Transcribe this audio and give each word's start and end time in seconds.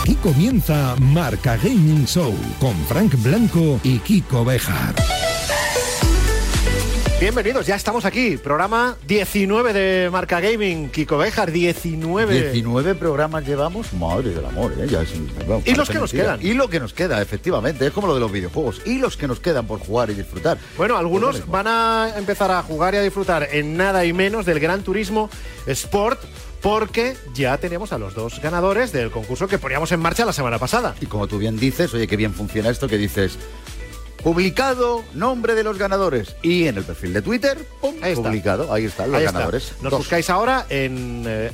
Aquí 0.00 0.14
comienza 0.16 0.96
Marca 1.00 1.56
Gaming 1.56 2.06
Show 2.06 2.34
con 2.58 2.74
Frank 2.86 3.14
Blanco 3.22 3.78
y 3.84 3.98
Kiko 4.00 4.44
Bejar. 4.44 4.94
Bienvenidos, 7.18 7.66
ya 7.66 7.76
estamos 7.76 8.04
aquí. 8.04 8.36
Programa 8.36 8.94
19 9.06 9.72
de 9.72 10.10
Marca 10.10 10.38
Gaming. 10.38 10.90
Kiko 10.90 11.16
Bejar, 11.16 11.50
19. 11.50 12.50
19 12.52 12.94
programas 12.94 13.46
llevamos, 13.46 13.90
madre 13.94 14.34
del 14.34 14.44
amor, 14.44 14.74
¿eh? 14.78 14.86
Ya 14.86 15.00
es 15.00 15.14
Y 15.64 15.74
los 15.74 15.88
que 15.88 15.98
nos 15.98 16.12
quedan. 16.12 16.40
Y 16.44 16.52
lo 16.52 16.68
que 16.68 16.78
nos 16.78 16.92
queda, 16.92 17.22
efectivamente, 17.22 17.86
es 17.86 17.92
como 17.94 18.06
lo 18.06 18.14
de 18.14 18.20
los 18.20 18.30
videojuegos. 18.30 18.82
Y 18.84 18.98
los 18.98 19.16
que 19.16 19.26
nos 19.28 19.40
quedan 19.40 19.66
por 19.66 19.78
jugar 19.80 20.10
y 20.10 20.14
disfrutar. 20.14 20.58
Bueno, 20.76 20.98
algunos 20.98 21.30
Pues 21.30 21.38
mismo. 21.40 21.52
van 21.52 21.66
a 21.68 22.10
empezar 22.18 22.50
a 22.50 22.62
jugar 22.62 22.92
y 22.92 22.98
a 22.98 23.02
disfrutar 23.02 23.48
en 23.50 23.78
nada 23.78 24.04
y 24.04 24.12
menos 24.12 24.44
del 24.44 24.60
Gran 24.60 24.82
Turismo 24.82 25.30
Sport 25.66 26.20
porque 26.60 27.16
ya 27.32 27.56
tenemos 27.58 27.92
a 27.92 27.98
los 27.98 28.14
dos 28.14 28.40
ganadores 28.42 28.92
del 28.92 29.10
concurso 29.10 29.48
que 29.48 29.58
poníamos 29.58 29.90
en 29.92 30.00
marcha 30.00 30.26
la 30.26 30.32
semana 30.34 30.58
pasada. 30.58 30.94
Y 31.00 31.06
como 31.06 31.28
tú 31.28 31.38
bien 31.38 31.56
dices, 31.58 31.94
oye, 31.94 32.06
qué 32.08 32.16
bien 32.16 32.34
funciona 32.34 32.68
esto, 32.70 32.88
que 32.88 32.98
dices, 32.98 33.38
publicado 34.26 35.04
nombre 35.14 35.54
de 35.54 35.62
los 35.62 35.78
ganadores. 35.78 36.34
Y 36.42 36.66
en 36.66 36.76
el 36.78 36.82
perfil 36.82 37.12
de 37.12 37.22
Twitter, 37.22 37.56
pum, 37.80 37.94
Ahí 38.02 38.16
publicado, 38.16 38.72
ahí 38.72 38.84
están 38.86 39.06
los 39.12 39.18
Ahí 39.20 39.24
está. 39.24 39.32
ganadores. 39.38 39.72
Nos 39.80 39.92
Dos. 39.92 40.00
buscáis 40.00 40.28
ahora 40.30 40.66
en 40.68 41.22
eh, 41.28 41.52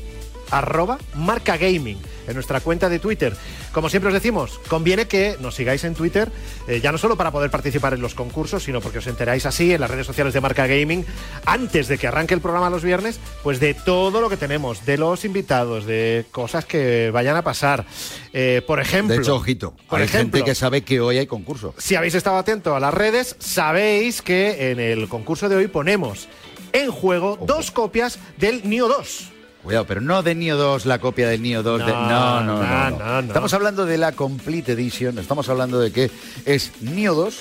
arroba 0.52 0.98
marca 1.14 1.56
gaming 1.56 1.98
en 2.28 2.34
nuestra 2.34 2.60
cuenta 2.60 2.88
de 2.88 3.00
Twitter. 3.00 3.34
Como 3.72 3.88
siempre 3.88 4.08
os 4.08 4.14
decimos, 4.14 4.60
conviene 4.68 5.08
que 5.08 5.36
nos 5.40 5.56
sigáis 5.56 5.82
en 5.82 5.94
Twitter, 5.94 6.30
eh, 6.68 6.80
ya 6.80 6.92
no 6.92 6.98
solo 6.98 7.16
para 7.16 7.32
poder 7.32 7.50
participar 7.50 7.94
en 7.94 8.00
los 8.00 8.14
concursos, 8.14 8.62
sino 8.62 8.80
porque 8.80 8.98
os 8.98 9.06
enteráis 9.08 9.44
así 9.46 9.72
en 9.72 9.80
las 9.80 9.90
redes 9.90 10.06
sociales 10.06 10.32
de 10.32 10.40
Marca 10.40 10.66
Gaming, 10.68 11.04
antes 11.46 11.88
de 11.88 11.98
que 11.98 12.06
arranque 12.06 12.34
el 12.34 12.40
programa 12.40 12.70
los 12.70 12.84
viernes, 12.84 13.18
pues 13.42 13.58
de 13.58 13.74
todo 13.74 14.20
lo 14.20 14.28
que 14.28 14.36
tenemos, 14.36 14.86
de 14.86 14.98
los 14.98 15.24
invitados, 15.24 15.84
de 15.84 16.24
cosas 16.30 16.64
que 16.64 17.10
vayan 17.12 17.34
a 17.36 17.42
pasar. 17.42 17.86
Eh, 18.32 18.62
por 18.66 18.78
ejemplo, 18.78 19.16
De 19.16 19.22
hecho, 19.22 19.34
ojito, 19.36 19.74
por 19.88 19.98
hay 19.98 20.04
ejemplo, 20.04 20.38
gente 20.38 20.44
que 20.48 20.54
sabe 20.54 20.82
que 20.82 21.00
hoy 21.00 21.18
hay 21.18 21.26
concurso. 21.26 21.74
si 21.78 21.96
habéis 21.96 22.14
estado 22.14 22.36
atento 22.36 22.76
a 22.76 22.80
las 22.80 22.94
redes, 22.94 23.34
sabéis 23.40 24.22
que 24.22 24.70
en 24.70 24.78
el 24.78 25.08
concurso 25.08 25.48
de 25.48 25.56
hoy 25.56 25.66
ponemos 25.66 26.28
en 26.72 26.90
juego 26.92 27.36
dos 27.46 27.70
copias 27.72 28.18
del 28.38 28.68
Nio 28.68 28.86
2. 28.86 29.31
Cuidado, 29.62 29.86
pero 29.86 30.00
no 30.00 30.22
de 30.22 30.34
Nio 30.34 30.56
2, 30.56 30.86
la 30.86 30.98
copia 30.98 31.28
del 31.28 31.40
Nio 31.42 31.62
2. 31.62 31.86
de- 31.86 31.92
No, 31.92 32.08
No, 32.08 32.40
no, 32.40 32.56
no, 32.58 32.62
no, 32.62 32.90
no. 32.90 32.98
no, 32.98 33.22
no. 33.22 33.26
Estamos 33.28 33.54
hablando 33.54 33.86
de 33.86 33.96
la 33.98 34.12
Complete 34.12 34.72
Edition. 34.72 35.18
Estamos 35.18 35.48
hablando 35.48 35.78
de 35.78 35.92
que 35.92 36.10
es 36.44 36.72
Nio 36.80 37.14
2 37.14 37.34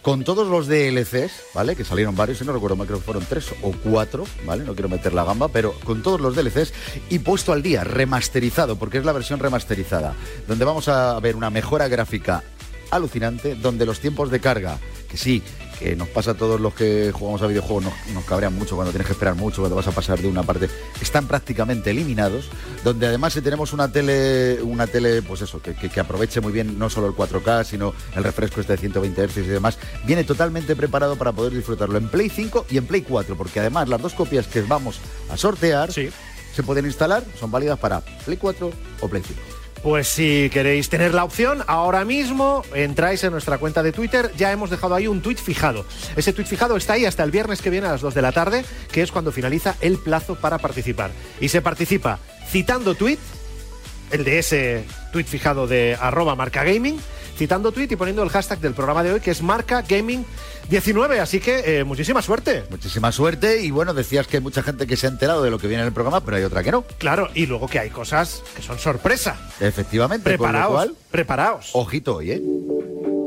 con 0.00 0.22
todos 0.22 0.46
los 0.46 0.68
DLCs, 0.68 1.32
¿vale? 1.54 1.74
Que 1.74 1.84
salieron 1.84 2.14
varios, 2.14 2.38
si 2.38 2.44
no 2.44 2.52
recuerdo 2.52 2.76
mal, 2.76 2.86
creo 2.86 3.00
que 3.00 3.04
fueron 3.04 3.24
tres 3.28 3.46
o 3.62 3.72
cuatro, 3.82 4.24
¿vale? 4.44 4.62
No 4.62 4.74
quiero 4.74 4.88
meter 4.88 5.12
la 5.12 5.24
gamba, 5.24 5.48
pero 5.48 5.72
con 5.82 6.00
todos 6.04 6.20
los 6.20 6.36
DLCs 6.36 6.72
y 7.10 7.18
puesto 7.18 7.52
al 7.52 7.60
día, 7.64 7.82
remasterizado, 7.82 8.76
porque 8.76 8.98
es 8.98 9.04
la 9.04 9.10
versión 9.10 9.40
remasterizada, 9.40 10.14
donde 10.46 10.64
vamos 10.64 10.86
a 10.86 11.18
ver 11.18 11.34
una 11.34 11.50
mejora 11.50 11.88
gráfica 11.88 12.44
alucinante, 12.92 13.56
donde 13.56 13.84
los 13.84 13.98
tiempos 13.98 14.30
de 14.30 14.38
carga, 14.38 14.78
que 15.10 15.16
sí, 15.16 15.42
que 15.78 15.94
nos 15.96 16.08
pasa 16.08 16.32
a 16.32 16.34
todos 16.34 16.60
los 16.60 16.74
que 16.74 17.10
jugamos 17.12 17.42
a 17.42 17.46
videojuegos, 17.46 17.84
nos, 17.84 17.92
nos 18.14 18.24
cabrean 18.24 18.54
mucho 18.54 18.74
cuando 18.76 18.90
tienes 18.92 19.06
que 19.06 19.12
esperar 19.12 19.34
mucho, 19.34 19.62
cuando 19.62 19.76
vas 19.76 19.86
a 19.86 19.92
pasar 19.92 20.18
de 20.20 20.28
una 20.28 20.42
parte, 20.42 20.68
están 21.00 21.26
prácticamente 21.26 21.90
eliminados, 21.90 22.48
donde 22.84 23.06
además 23.06 23.32
si 23.34 23.40
tenemos 23.42 23.72
una 23.72 23.90
tele, 23.92 24.60
una 24.62 24.86
tele, 24.86 25.22
pues 25.22 25.42
eso, 25.42 25.60
que, 25.60 25.74
que- 25.74 25.88
que 25.90 26.00
aproveche 26.00 26.40
muy 26.40 26.52
bien 26.52 26.78
no 26.78 26.88
solo 26.90 27.06
el 27.08 27.12
4K, 27.14 27.64
sino 27.64 27.92
el 28.14 28.24
refresco 28.24 28.60
este 28.60 28.72
de 28.74 28.78
120 28.78 29.22
Hz 29.28 29.36
y 29.38 29.40
demás, 29.42 29.78
viene 30.06 30.24
totalmente 30.24 30.74
preparado 30.76 31.16
para 31.16 31.32
poder 31.32 31.52
disfrutarlo 31.52 31.98
en 31.98 32.08
Play 32.08 32.28
5 32.30 32.66
y 32.70 32.78
en 32.78 32.86
Play 32.86 33.02
4, 33.02 33.36
porque 33.36 33.60
además 33.60 33.88
las 33.88 34.00
dos 34.00 34.14
copias 34.14 34.46
que 34.46 34.62
vamos 34.62 35.00
a 35.30 35.36
sortear 35.36 35.92
Sí. 35.92 36.08
se 36.54 36.62
pueden 36.62 36.86
instalar, 36.86 37.22
son 37.38 37.50
válidas 37.50 37.78
para 37.78 38.00
Play 38.00 38.36
4 38.38 38.70
o 39.00 39.08
Play 39.08 39.22
5. 39.26 39.40
Pues 39.86 40.08
si 40.08 40.50
queréis 40.52 40.88
tener 40.88 41.14
la 41.14 41.22
opción, 41.22 41.62
ahora 41.68 42.04
mismo 42.04 42.64
entráis 42.74 43.22
en 43.22 43.30
nuestra 43.30 43.58
cuenta 43.58 43.84
de 43.84 43.92
Twitter. 43.92 44.32
Ya 44.36 44.50
hemos 44.50 44.68
dejado 44.68 44.96
ahí 44.96 45.06
un 45.06 45.22
tuit 45.22 45.38
fijado. 45.38 45.86
Ese 46.16 46.32
tuit 46.32 46.48
fijado 46.48 46.76
está 46.76 46.94
ahí 46.94 47.04
hasta 47.04 47.22
el 47.22 47.30
viernes 47.30 47.62
que 47.62 47.70
viene 47.70 47.86
a 47.86 47.92
las 47.92 48.00
2 48.00 48.12
de 48.12 48.20
la 48.20 48.32
tarde, 48.32 48.64
que 48.90 49.02
es 49.02 49.12
cuando 49.12 49.30
finaliza 49.30 49.76
el 49.80 49.98
plazo 49.98 50.34
para 50.34 50.58
participar. 50.58 51.12
Y 51.40 51.50
se 51.50 51.62
participa 51.62 52.18
citando 52.48 52.96
tuit, 52.96 53.20
el 54.10 54.24
de 54.24 54.40
ese 54.40 54.84
tuit 55.12 55.28
fijado 55.28 55.68
de 55.68 55.96
arroba 56.00 56.34
marca 56.34 56.64
gaming, 56.64 56.98
citando 57.36 57.72
tuit 57.72 57.92
y 57.92 57.96
poniendo 57.96 58.22
el 58.22 58.30
hashtag 58.30 58.58
del 58.60 58.74
programa 58.74 59.02
de 59.02 59.12
hoy, 59.12 59.20
que 59.20 59.30
es 59.30 59.42
marca 59.42 59.82
gaming 59.82 60.24
19. 60.68 61.20
Así 61.20 61.40
que 61.40 61.78
eh, 61.80 61.84
muchísima 61.84 62.22
suerte. 62.22 62.64
Muchísima 62.70 63.12
suerte 63.12 63.62
y 63.62 63.70
bueno, 63.70 63.94
decías 63.94 64.26
que 64.26 64.38
hay 64.38 64.42
mucha 64.42 64.62
gente 64.62 64.86
que 64.86 64.96
se 64.96 65.06
ha 65.06 65.10
enterado 65.10 65.42
de 65.42 65.50
lo 65.50 65.58
que 65.58 65.66
viene 65.68 65.82
en 65.82 65.88
el 65.88 65.92
programa, 65.94 66.20
pero 66.22 66.36
hay 66.36 66.44
otra 66.44 66.62
que 66.62 66.72
no. 66.72 66.82
Claro, 66.98 67.28
y 67.34 67.46
luego 67.46 67.68
que 67.68 67.78
hay 67.78 67.90
cosas 67.90 68.42
que 68.54 68.62
son 68.62 68.78
sorpresa. 68.78 69.36
Efectivamente, 69.60 70.24
Preparaos, 70.24 70.72
cual, 70.72 70.96
preparaos. 71.10 71.70
ojito 71.74 72.16
hoy, 72.16 72.30
¿eh? 72.32 72.42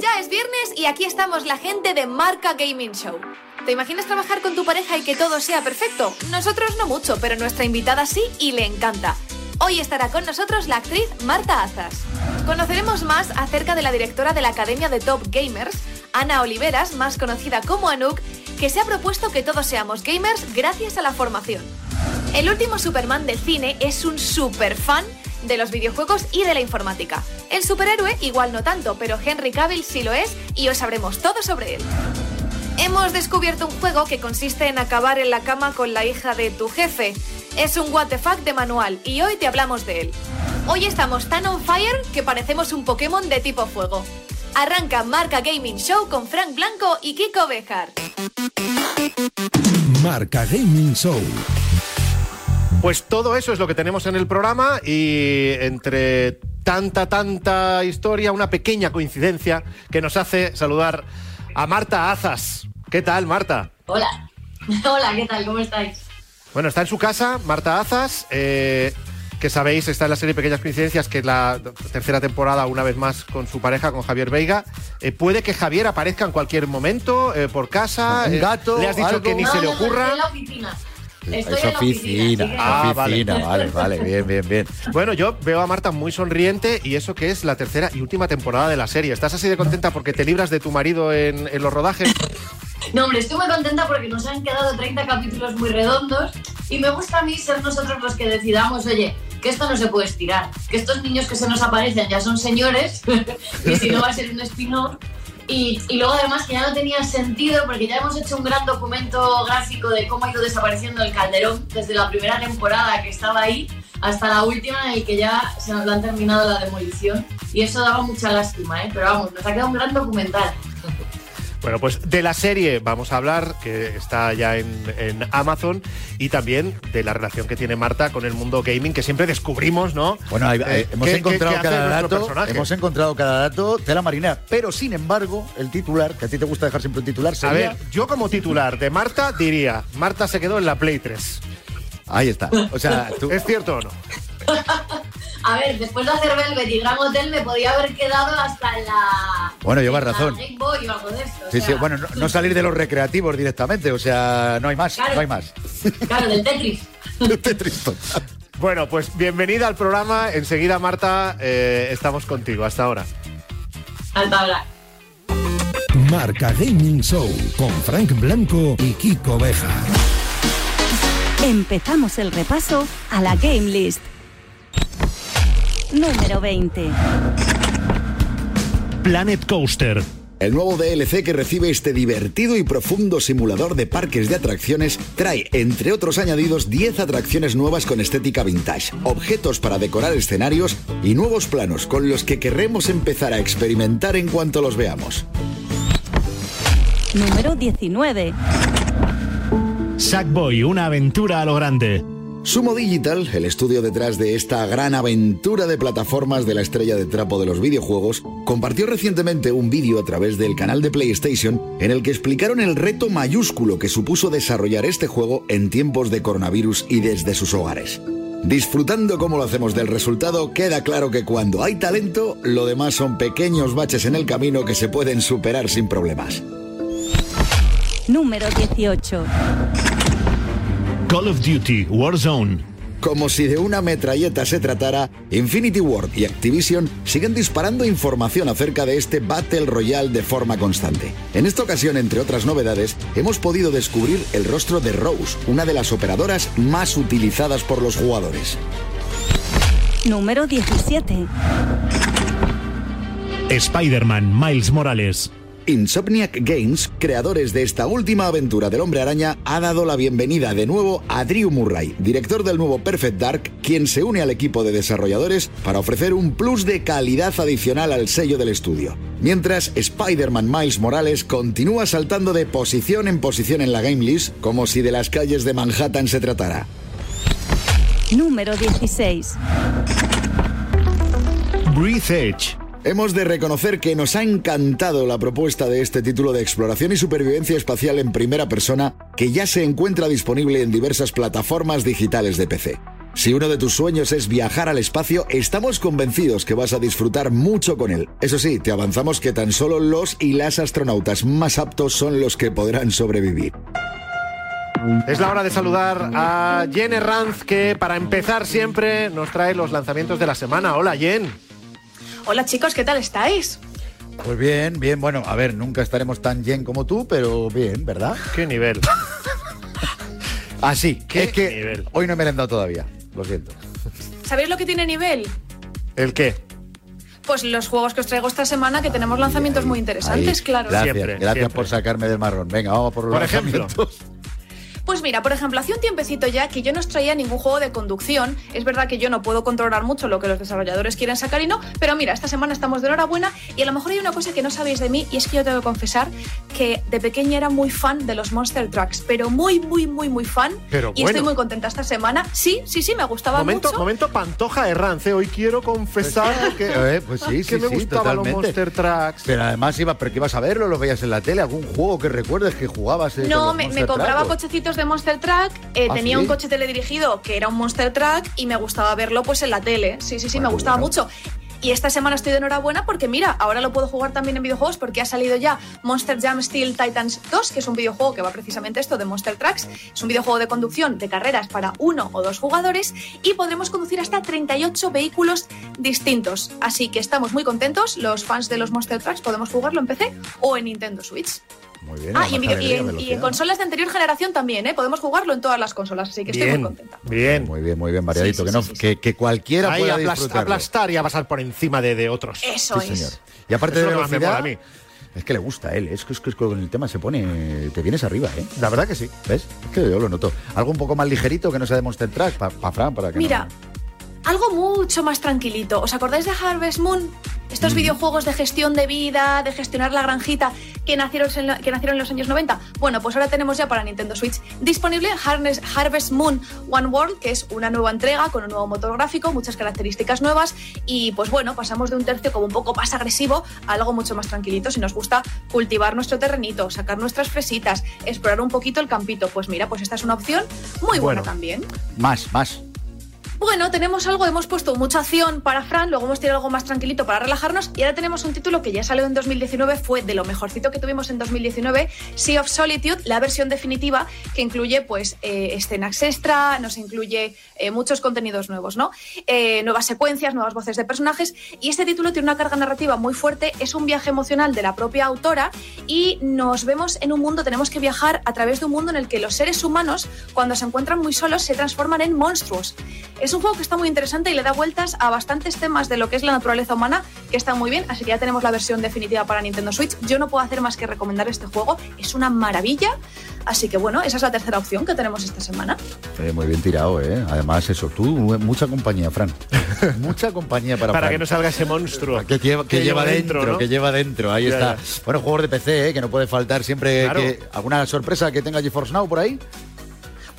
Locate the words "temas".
475.58-475.90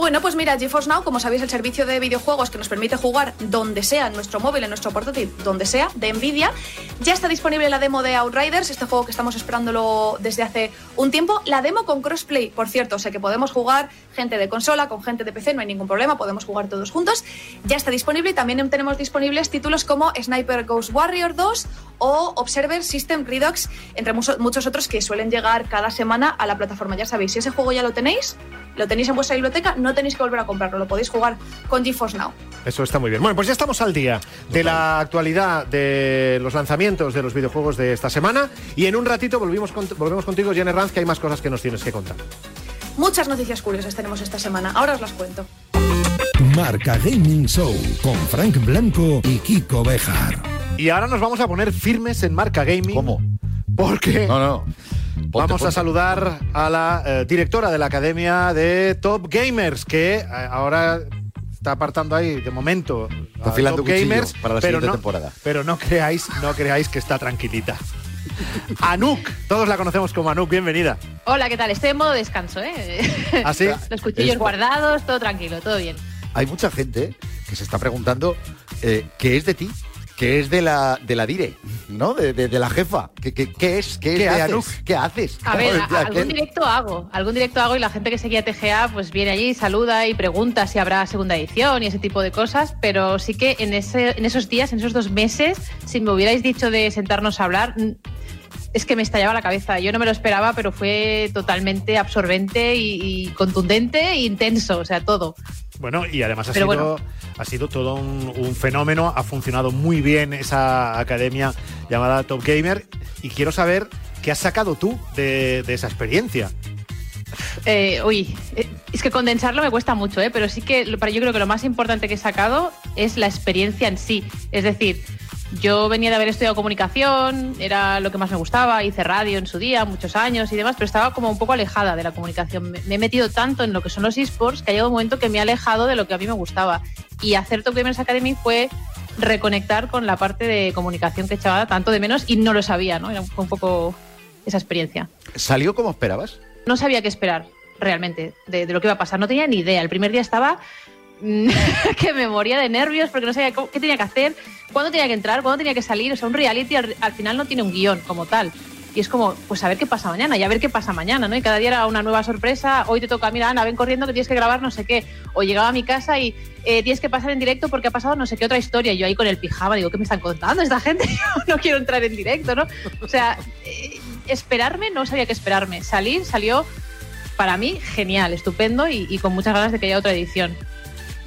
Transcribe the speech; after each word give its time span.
Bueno, 0.01 0.23
pues 0.23 0.35
mira, 0.35 0.59
GeForce 0.59 0.89
Now, 0.89 1.05
como 1.05 1.21
sabéis, 1.21 1.43
el 1.43 1.51
servicio 1.51 1.85
de 1.85 2.01
videojuegos 2.01 2.49
que 2.49 2.57
nos 2.57 2.71
permite 2.71 2.97
jugar 2.97 3.35
donde 3.39 3.83
sea, 3.83 4.07
en 4.07 4.15
nuestro 4.15 4.41
móvil, 4.41 4.65
en 4.65 4.71
nuestro 4.71 4.91
portátil, 4.93 5.31
donde 5.45 5.67
sea, 5.67 5.91
de 5.95 6.11
Nvidia, 6.15 6.53
ya 7.01 7.13
está 7.13 7.29
disponible 7.29 7.69
la 7.69 7.79
demo 7.79 8.03
de 8.03 8.17
Outriders, 8.17 8.71
este 8.71 8.87
juego 8.87 9.05
que 9.05 9.11
estamos 9.11 9.37
esperándolo 9.37 10.17
desde 10.21 10.43
hace 10.43 10.73
un 10.97 11.11
tiempo. 11.11 11.43
La 11.45 11.61
demo 11.61 11.85
con 11.85 12.01
crossplay, 12.01 12.49
por 12.49 12.67
cierto, 12.67 12.97
o 12.97 12.99
sea 12.99 13.13
que 13.13 13.21
podemos 13.21 13.53
jugar 13.53 13.91
gente 14.17 14.39
de 14.39 14.49
consola 14.49 14.89
con 14.89 15.03
gente 15.03 15.23
de 15.23 15.33
PC, 15.33 15.53
no 15.53 15.61
hay 15.61 15.67
ningún 15.67 15.87
problema, 15.87 16.17
podemos 16.17 16.47
jugar 16.47 16.69
todos 16.69 16.91
juntos. 16.91 17.23
Ya 17.67 17.77
está 17.77 17.91
disponible 17.91 18.31
y 18.31 18.35
también 18.35 18.71
tenemos 18.71 18.97
disponibles 18.97 19.51
títulos 19.51 19.85
como 19.85 20.13
Sniper 20.21 20.65
Ghost 20.65 20.91
Warrior 20.95 21.35
2 21.35 21.67
o 21.99 22.33
Observer 22.37 22.83
System 22.83 23.27
Redux, 23.27 23.69
entre 23.95 24.15
mucho- 24.15 24.39
muchos 24.39 24.67
otros 24.67 24.89
que 24.89 25.03
suelen 25.03 25.31
llegar 25.31 25.69
cada 25.69 25.91
semana 25.91 26.31
a 26.31 26.47
la 26.47 26.57
plataforma. 26.57 26.97
Ya 26.97 27.05
sabéis, 27.05 27.33
si 27.33 27.41
ese 27.41 27.51
juego 27.51 27.71
ya 27.73 27.83
lo 27.83 27.93
tenéis, 27.93 28.37
lo 28.77 28.87
tenéis 28.89 29.09
en 29.09 29.15
vuestra 29.15 29.37
biblioteca, 29.37 29.75
no 29.77 29.95
tenéis 29.95 30.17
que 30.17 30.23
volver 30.23 30.41
a 30.41 30.47
comprarlo, 30.47 30.79
lo 30.79 30.87
podéis 30.89 31.09
jugar 31.11 31.37
con 31.69 31.85
GeForce 31.85 32.17
Now. 32.19 32.33
Eso 32.65 32.83
está 32.83 32.99
muy 32.99 33.11
bien. 33.11 33.23
Bueno, 33.23 33.35
pues 33.37 33.47
ya 33.47 33.53
estamos 33.53 33.81
al 33.81 33.93
día 33.93 34.21
de 34.51 34.65
la 34.65 35.01
actualidad 35.01 35.67
de 35.67 36.39
los 36.43 36.55
lanzamientos 36.55 37.15
de 37.15 37.23
los 37.23 37.33
videojuegos 37.35 37.77
de 37.77 37.93
esta 37.93 38.11
semana 38.11 38.49
y 38.77 38.87
en 38.87 38.97
un 38.97 39.05
ratito 39.07 39.39
volvimos 39.39 39.73
con- 39.73 39.89
volvemos 39.97 40.25
contigo, 40.25 40.53
Jenny 40.53 40.73
Ranz, 40.73 40.93
que 40.93 41.01
hay 41.01 41.07
más 41.07 41.19
cosas 41.21 41.41
que 41.41 41.51
nos 41.51 41.63
tienes 41.63 41.83
que 41.83 41.93
contar. 41.93 42.17
Muchas 42.97 43.29
noticias 43.29 43.63
curiosas 43.63 43.95
tenemos 43.95 44.21
esta 44.21 44.39
semana, 44.39 44.73
ahora 44.75 44.95
os 44.95 45.01
las 45.01 45.13
cuento. 45.13 45.47
Marca 46.57 46.99
Gaming 46.99 47.47
Show 47.47 47.75
con 48.03 48.15
Frank 48.29 48.57
Blanco 48.65 49.21
y 49.25 49.39
Kiko 49.39 49.83
Bejar. 49.83 50.43
Y 50.77 50.89
ahora 50.89 51.07
nos 51.07 51.21
vamos 51.21 51.41
a 51.41 51.47
poner 51.49 51.73
firmes 51.73 52.23
en 52.23 52.35
Marca 52.35 52.65
Gaming. 52.65 52.95
¿Cómo? 52.95 53.21
Porque 53.77 54.27
No, 54.27 54.39
no. 54.39 54.65
Ponte, 55.15 55.31
vamos 55.33 55.63
a 55.63 55.71
saludar 55.71 56.41
a 56.53 56.71
la 56.71 57.03
eh, 57.05 57.25
directora 57.29 57.71
de 57.71 57.79
la 57.79 57.87
Academia 57.87 58.53
de 58.55 58.95
Top 58.95 59.27
Gamers, 59.29 59.85
que 59.85 60.17
eh, 60.17 60.27
ahora 60.51 61.01
está 61.53 61.73
apartando 61.73 62.17
ahí 62.17 62.41
de 62.41 62.51
momento 62.51 63.09
Está 63.37 63.51
a 63.51 63.77
Top 63.77 63.87
Gamers 63.87 64.33
para 64.35 64.55
la 64.55 64.61
pero 64.61 64.79
siguiente 64.79 64.87
no, 64.87 64.93
temporada. 64.93 65.33
Pero 65.43 65.65
no 65.65 65.79
creáis, 65.79 66.27
no 66.43 66.53
creáis 66.55 66.89
que 66.89 66.99
está 66.99 67.19
tranquilita. 67.19 67.77
Anuk, 68.81 69.29
todos 69.49 69.69
la 69.69 69.77
conocemos 69.77 70.13
como 70.13 70.31
Anuk, 70.31 70.49
bienvenida. 70.51 70.97
Hola, 71.25 71.49
¿qué 71.49 71.57
tal? 71.57 71.71
Estoy 71.71 71.91
en 71.91 71.97
modo 71.99 72.13
descanso, 72.13 72.61
¿eh? 72.63 73.01
¿Ah, 73.45 73.53
sí? 73.55 73.69
Los 73.91 74.01
cuchillos 74.01 74.33
Es- 74.35 74.39
guardados, 74.39 75.05
todo 75.07 75.19
tranquilo, 75.21 75.61
todo 75.61 75.77
bien. 75.79 75.97
Hay 76.35 76.47
mucha 76.47 76.71
gente 76.71 77.15
que 77.49 77.57
se 77.57 77.65
está 77.65 77.79
preguntando 77.79 78.37
eh, 78.83 79.07
qué 79.19 79.37
es 79.37 79.45
de 79.45 79.55
ti, 79.55 79.71
qué 80.21 80.39
es 80.39 80.51
de 80.51 80.61
la, 80.61 80.99
de 81.03 81.17
la 81.17 81.25
dire, 81.25 81.55
¿no? 81.89 82.13
De, 82.13 82.35
de- 82.35 82.47
de 82.49 82.59
la 82.59 82.69
jefa. 82.69 83.11
¿Qué, 83.23 83.33
qué, 83.33 83.51
qué 83.51 83.79
es? 83.79 83.97
¿Qué, 83.97 84.13
es 84.13 84.19
¿Qué 84.19 84.25
de 84.25 84.29
haces? 84.29 84.43
Anuk? 84.53 84.65
¿Qué 84.85 84.95
haces? 84.95 85.39
A 85.45 85.57
ver, 85.57 85.81
a- 85.81 85.85
algún 86.01 86.29
directo 86.29 86.63
hago, 86.67 87.09
algún 87.11 87.33
directo 87.33 87.59
hago 87.63 87.75
y 87.75 87.79
la 87.79 87.89
gente 87.89 88.11
que 88.11 88.19
seguía 88.19 88.45
TGA 88.45 88.91
pues 88.93 89.11
viene 89.13 89.31
allí, 89.31 89.55
saluda 89.55 90.07
y 90.07 90.13
pregunta 90.13 90.67
si 90.67 90.79
habrá 90.79 91.07
segunda 91.07 91.37
edición 91.37 91.83
y 91.83 91.87
ese 91.87 91.99
tipo 91.99 92.21
de 92.21 92.31
cosas, 92.33 92.75
pero 92.83 93.19
sí 93.19 93.33
que 93.33 93.57
en, 93.61 93.73
ese, 93.73 94.11
en 94.19 94.27
esos 94.27 94.51
días, 94.51 94.75
en 94.75 94.81
esos 94.81 94.93
dos 94.93 95.11
meses, 95.11 95.57
si 95.87 96.03
me 96.03 96.11
hubierais 96.13 96.43
dicho 96.43 96.71
de 96.71 96.91
sentarnos 96.91 97.41
a 97.41 97.45
hablar, 97.45 97.75
es 98.73 98.85
que 98.85 98.97
me 98.97 99.03
estallaba 99.03 99.35
la 99.35 99.43
cabeza. 99.43 99.79
Yo 99.79 99.93
no 99.93 99.99
me 99.99 100.05
lo 100.07 100.13
esperaba, 100.13 100.53
pero 100.53 100.73
fue 100.73 101.31
totalmente 101.35 101.99
absorbente 101.99 102.77
y, 102.77 103.01
y 103.03 103.27
contundente 103.29 104.13
e 104.13 104.21
intenso, 104.21 104.79
o 104.79 104.85
sea, 104.85 105.01
todo. 105.01 105.35
Bueno, 105.79 106.05
y 106.07 106.23
además 106.23 106.49
ha, 106.49 106.53
Pero 106.53 106.71
sido, 106.71 106.85
bueno. 106.85 107.05
ha 107.39 107.45
sido 107.45 107.69
todo 107.69 107.95
un, 107.95 108.33
un 108.37 108.55
fenómeno, 108.55 109.13
ha 109.17 109.23
funcionado 109.23 109.71
muy 109.71 110.03
bien 110.03 110.33
esa 110.33 110.99
academia 110.99 111.55
llamada 111.89 112.23
Top 112.23 112.45
Gamer 112.45 112.87
y 113.23 113.31
quiero 113.31 113.51
saber 113.51 113.89
qué 114.23 114.31
has 114.31 114.39
sacado 114.39 114.75
tú 114.75 114.99
de, 115.17 115.63
de 115.63 115.75
esa 115.75 115.87
experiencia. 115.87 116.51
Eh, 117.65 118.03
uy, 118.05 118.37
eh, 118.57 118.69
es 118.93 119.03
que 119.03 119.11
condensarlo 119.11 119.63
me 119.63 119.71
cuesta 119.71 119.95
mucho, 119.95 120.21
¿eh? 120.21 120.31
pero 120.31 120.49
sí 120.49 120.63
que 120.63 120.85
yo 120.85 120.99
creo 120.99 121.33
que 121.33 121.39
lo 121.39 121.47
más 121.47 121.65
importante 121.65 122.09
que 122.09 122.15
he 122.15 122.19
sacado 122.19 122.73
es 122.97 123.17
la 123.17 123.27
experiencia 123.27 123.89
en 123.89 123.99
sí. 123.99 124.25
Es 124.53 124.65
decir, 124.65 125.03
yo 125.61 125.89
venía 125.89 126.11
de 126.11 126.17
haber 126.17 126.29
estudiado 126.29 126.55
comunicación, 126.55 127.55
era 127.59 128.01
lo 128.01 128.13
que 128.13 128.19
más 128.19 128.31
me 128.31 128.37
gustaba, 128.37 128.85
hice 128.85 129.03
radio 129.03 129.39
en 129.39 129.47
su 129.47 129.59
día, 129.59 129.85
muchos 129.85 130.15
años 130.15 130.53
y 130.53 130.57
demás, 130.57 130.77
pero 130.77 130.85
estaba 130.87 131.13
como 131.13 131.29
un 131.29 131.39
poco 131.39 131.53
alejada 131.53 131.97
de 131.97 132.03
la 132.03 132.13
comunicación. 132.13 132.71
Me, 132.71 132.95
he 132.95 132.99
metido 132.99 133.29
tanto 133.29 133.65
en 133.65 133.73
lo 133.73 133.83
que 133.83 133.91
son 133.91 134.05
los 134.05 134.17
esports 134.17 134.63
que 134.63 134.71
ha 134.71 134.75
llegado 134.75 134.89
un 134.89 134.95
momento 134.95 135.19
que 135.19 135.29
me 135.29 135.39
he 135.39 135.41
alejado 135.41 135.87
de 135.87 135.97
lo 135.97 136.07
que 136.07 136.15
a 136.15 136.19
mí 136.19 136.27
me 136.27 136.33
gustaba. 136.33 136.83
Y 137.21 137.35
hacer 137.35 137.63
Top 137.63 137.75
Gamers 137.75 137.99
Academy 137.99 138.37
fue 138.41 138.69
reconectar 139.19 139.89
con 139.89 140.07
la 140.07 140.17
parte 140.17 140.47
de 140.47 140.73
comunicación 140.73 141.29
que 141.29 141.35
echaba 141.35 141.67
tanto 141.67 141.91
de 141.91 142.01
menos 142.01 142.25
y 142.27 142.37
no 142.37 142.53
lo 142.53 142.63
sabía, 142.63 142.99
¿no? 142.99 143.11
Era 143.11 143.21
un 143.21 143.49
poco 143.49 143.95
esa 144.47 144.57
experiencia 144.57 145.09
¿Salió 145.35 145.75
como 145.75 145.91
esperabas? 145.91 146.39
no 146.67 146.77
sabía 146.77 147.03
qué 147.03 147.09
esperar 147.09 147.47
realmente 147.79 148.35
de, 148.47 148.67
de 148.67 148.73
lo 148.73 148.81
que 148.81 148.87
iba 148.87 148.95
a 148.95 148.99
pasar. 148.99 149.19
No 149.19 149.27
tenía 149.27 149.47
ni 149.47 149.59
idea. 149.59 149.83
El 149.83 149.89
primer 149.89 150.13
día 150.13 150.21
estaba 150.21 150.59
que 151.99 152.13
me 152.13 152.29
moría 152.29 152.59
de 152.59 152.69
nervios 152.69 153.11
porque 153.11 153.27
no 153.27 153.33
sabía 153.33 153.53
qué 153.53 153.81
tenía 153.81 153.97
que 153.97 154.03
hacer, 154.03 154.37
cuándo 154.73 154.91
tenía 154.91 155.07
que 155.07 155.15
entrar, 155.15 155.43
cuándo 155.43 155.59
tenía 155.59 155.75
que 155.75 155.83
salir. 155.83 156.13
O 156.13 156.17
sea, 156.17 156.29
un 156.29 156.35
reality 156.35 156.77
al, 156.77 156.97
al 157.01 157.13
final 157.13 157.37
no 157.37 157.45
tiene 157.45 157.63
un 157.63 157.73
guion 157.73 158.01
como 158.07 158.27
tal. 158.27 158.53
Y 158.95 159.01
es 159.01 159.09
como, 159.09 159.35
pues 159.47 159.63
a 159.63 159.69
ver 159.69 159.79
qué 159.79 159.87
pasa 159.87 160.09
mañana 160.09 160.37
y 160.37 160.43
a 160.43 160.49
ver 160.49 160.59
qué 160.59 160.69
pasa 160.69 160.93
mañana, 160.93 161.29
¿no? 161.29 161.37
Y 161.37 161.43
cada 161.43 161.59
día 161.59 161.69
era 161.69 161.87
una 161.87 162.03
nueva 162.03 162.25
sorpresa. 162.25 162.85
Hoy 162.89 163.01
te 163.01 163.07
toca, 163.07 163.31
mira, 163.31 163.49
Ana, 163.49 163.65
ven 163.65 163.77
corriendo 163.77 164.07
que 164.07 164.13
tienes 164.13 164.27
que 164.27 164.35
grabar 164.35 164.63
no 164.63 164.71
sé 164.73 164.85
qué. 164.85 165.07
O 165.33 165.43
llegaba 165.43 165.69
a 165.69 165.73
mi 165.73 165.85
casa 165.85 166.19
y 166.19 166.35
eh, 166.65 166.83
tienes 166.83 167.01
que 167.01 167.09
pasar 167.09 167.31
en 167.31 167.39
directo 167.39 167.69
porque 167.69 167.89
ha 167.89 167.93
pasado 167.93 168.17
no 168.17 168.27
sé 168.27 168.37
qué 168.37 168.47
otra 168.47 168.59
historia. 168.59 168.93
Y 168.93 168.99
yo 168.99 169.07
ahí 169.07 169.15
con 169.15 169.29
el 169.29 169.37
pijama 169.37 169.77
digo, 169.77 169.91
¿qué 169.91 169.99
me 169.99 170.03
están 170.03 170.21
contando 170.21 170.63
esta 170.63 170.81
gente? 170.81 171.05
No 171.47 171.59
quiero 171.59 171.79
entrar 171.79 172.03
en 172.03 172.17
directo, 172.17 172.55
¿no? 172.55 172.67
O 173.01 173.09
sea, 173.09 173.39
eh, 173.65 174.01
esperarme, 174.27 174.91
no 174.91 175.07
sabía 175.07 175.27
qué 175.27 175.33
esperarme. 175.33 175.83
Salir, 175.83 176.25
salió 176.25 176.67
para 177.37 177.57
mí 177.57 177.79
genial, 177.81 178.33
estupendo 178.33 178.89
y 178.89 179.19
con 179.19 179.33
muchas 179.33 179.55
ganas 179.55 179.73
de 179.73 179.79
que 179.79 179.87
haya 179.87 179.99
otra 179.99 180.13
edición. 180.13 180.57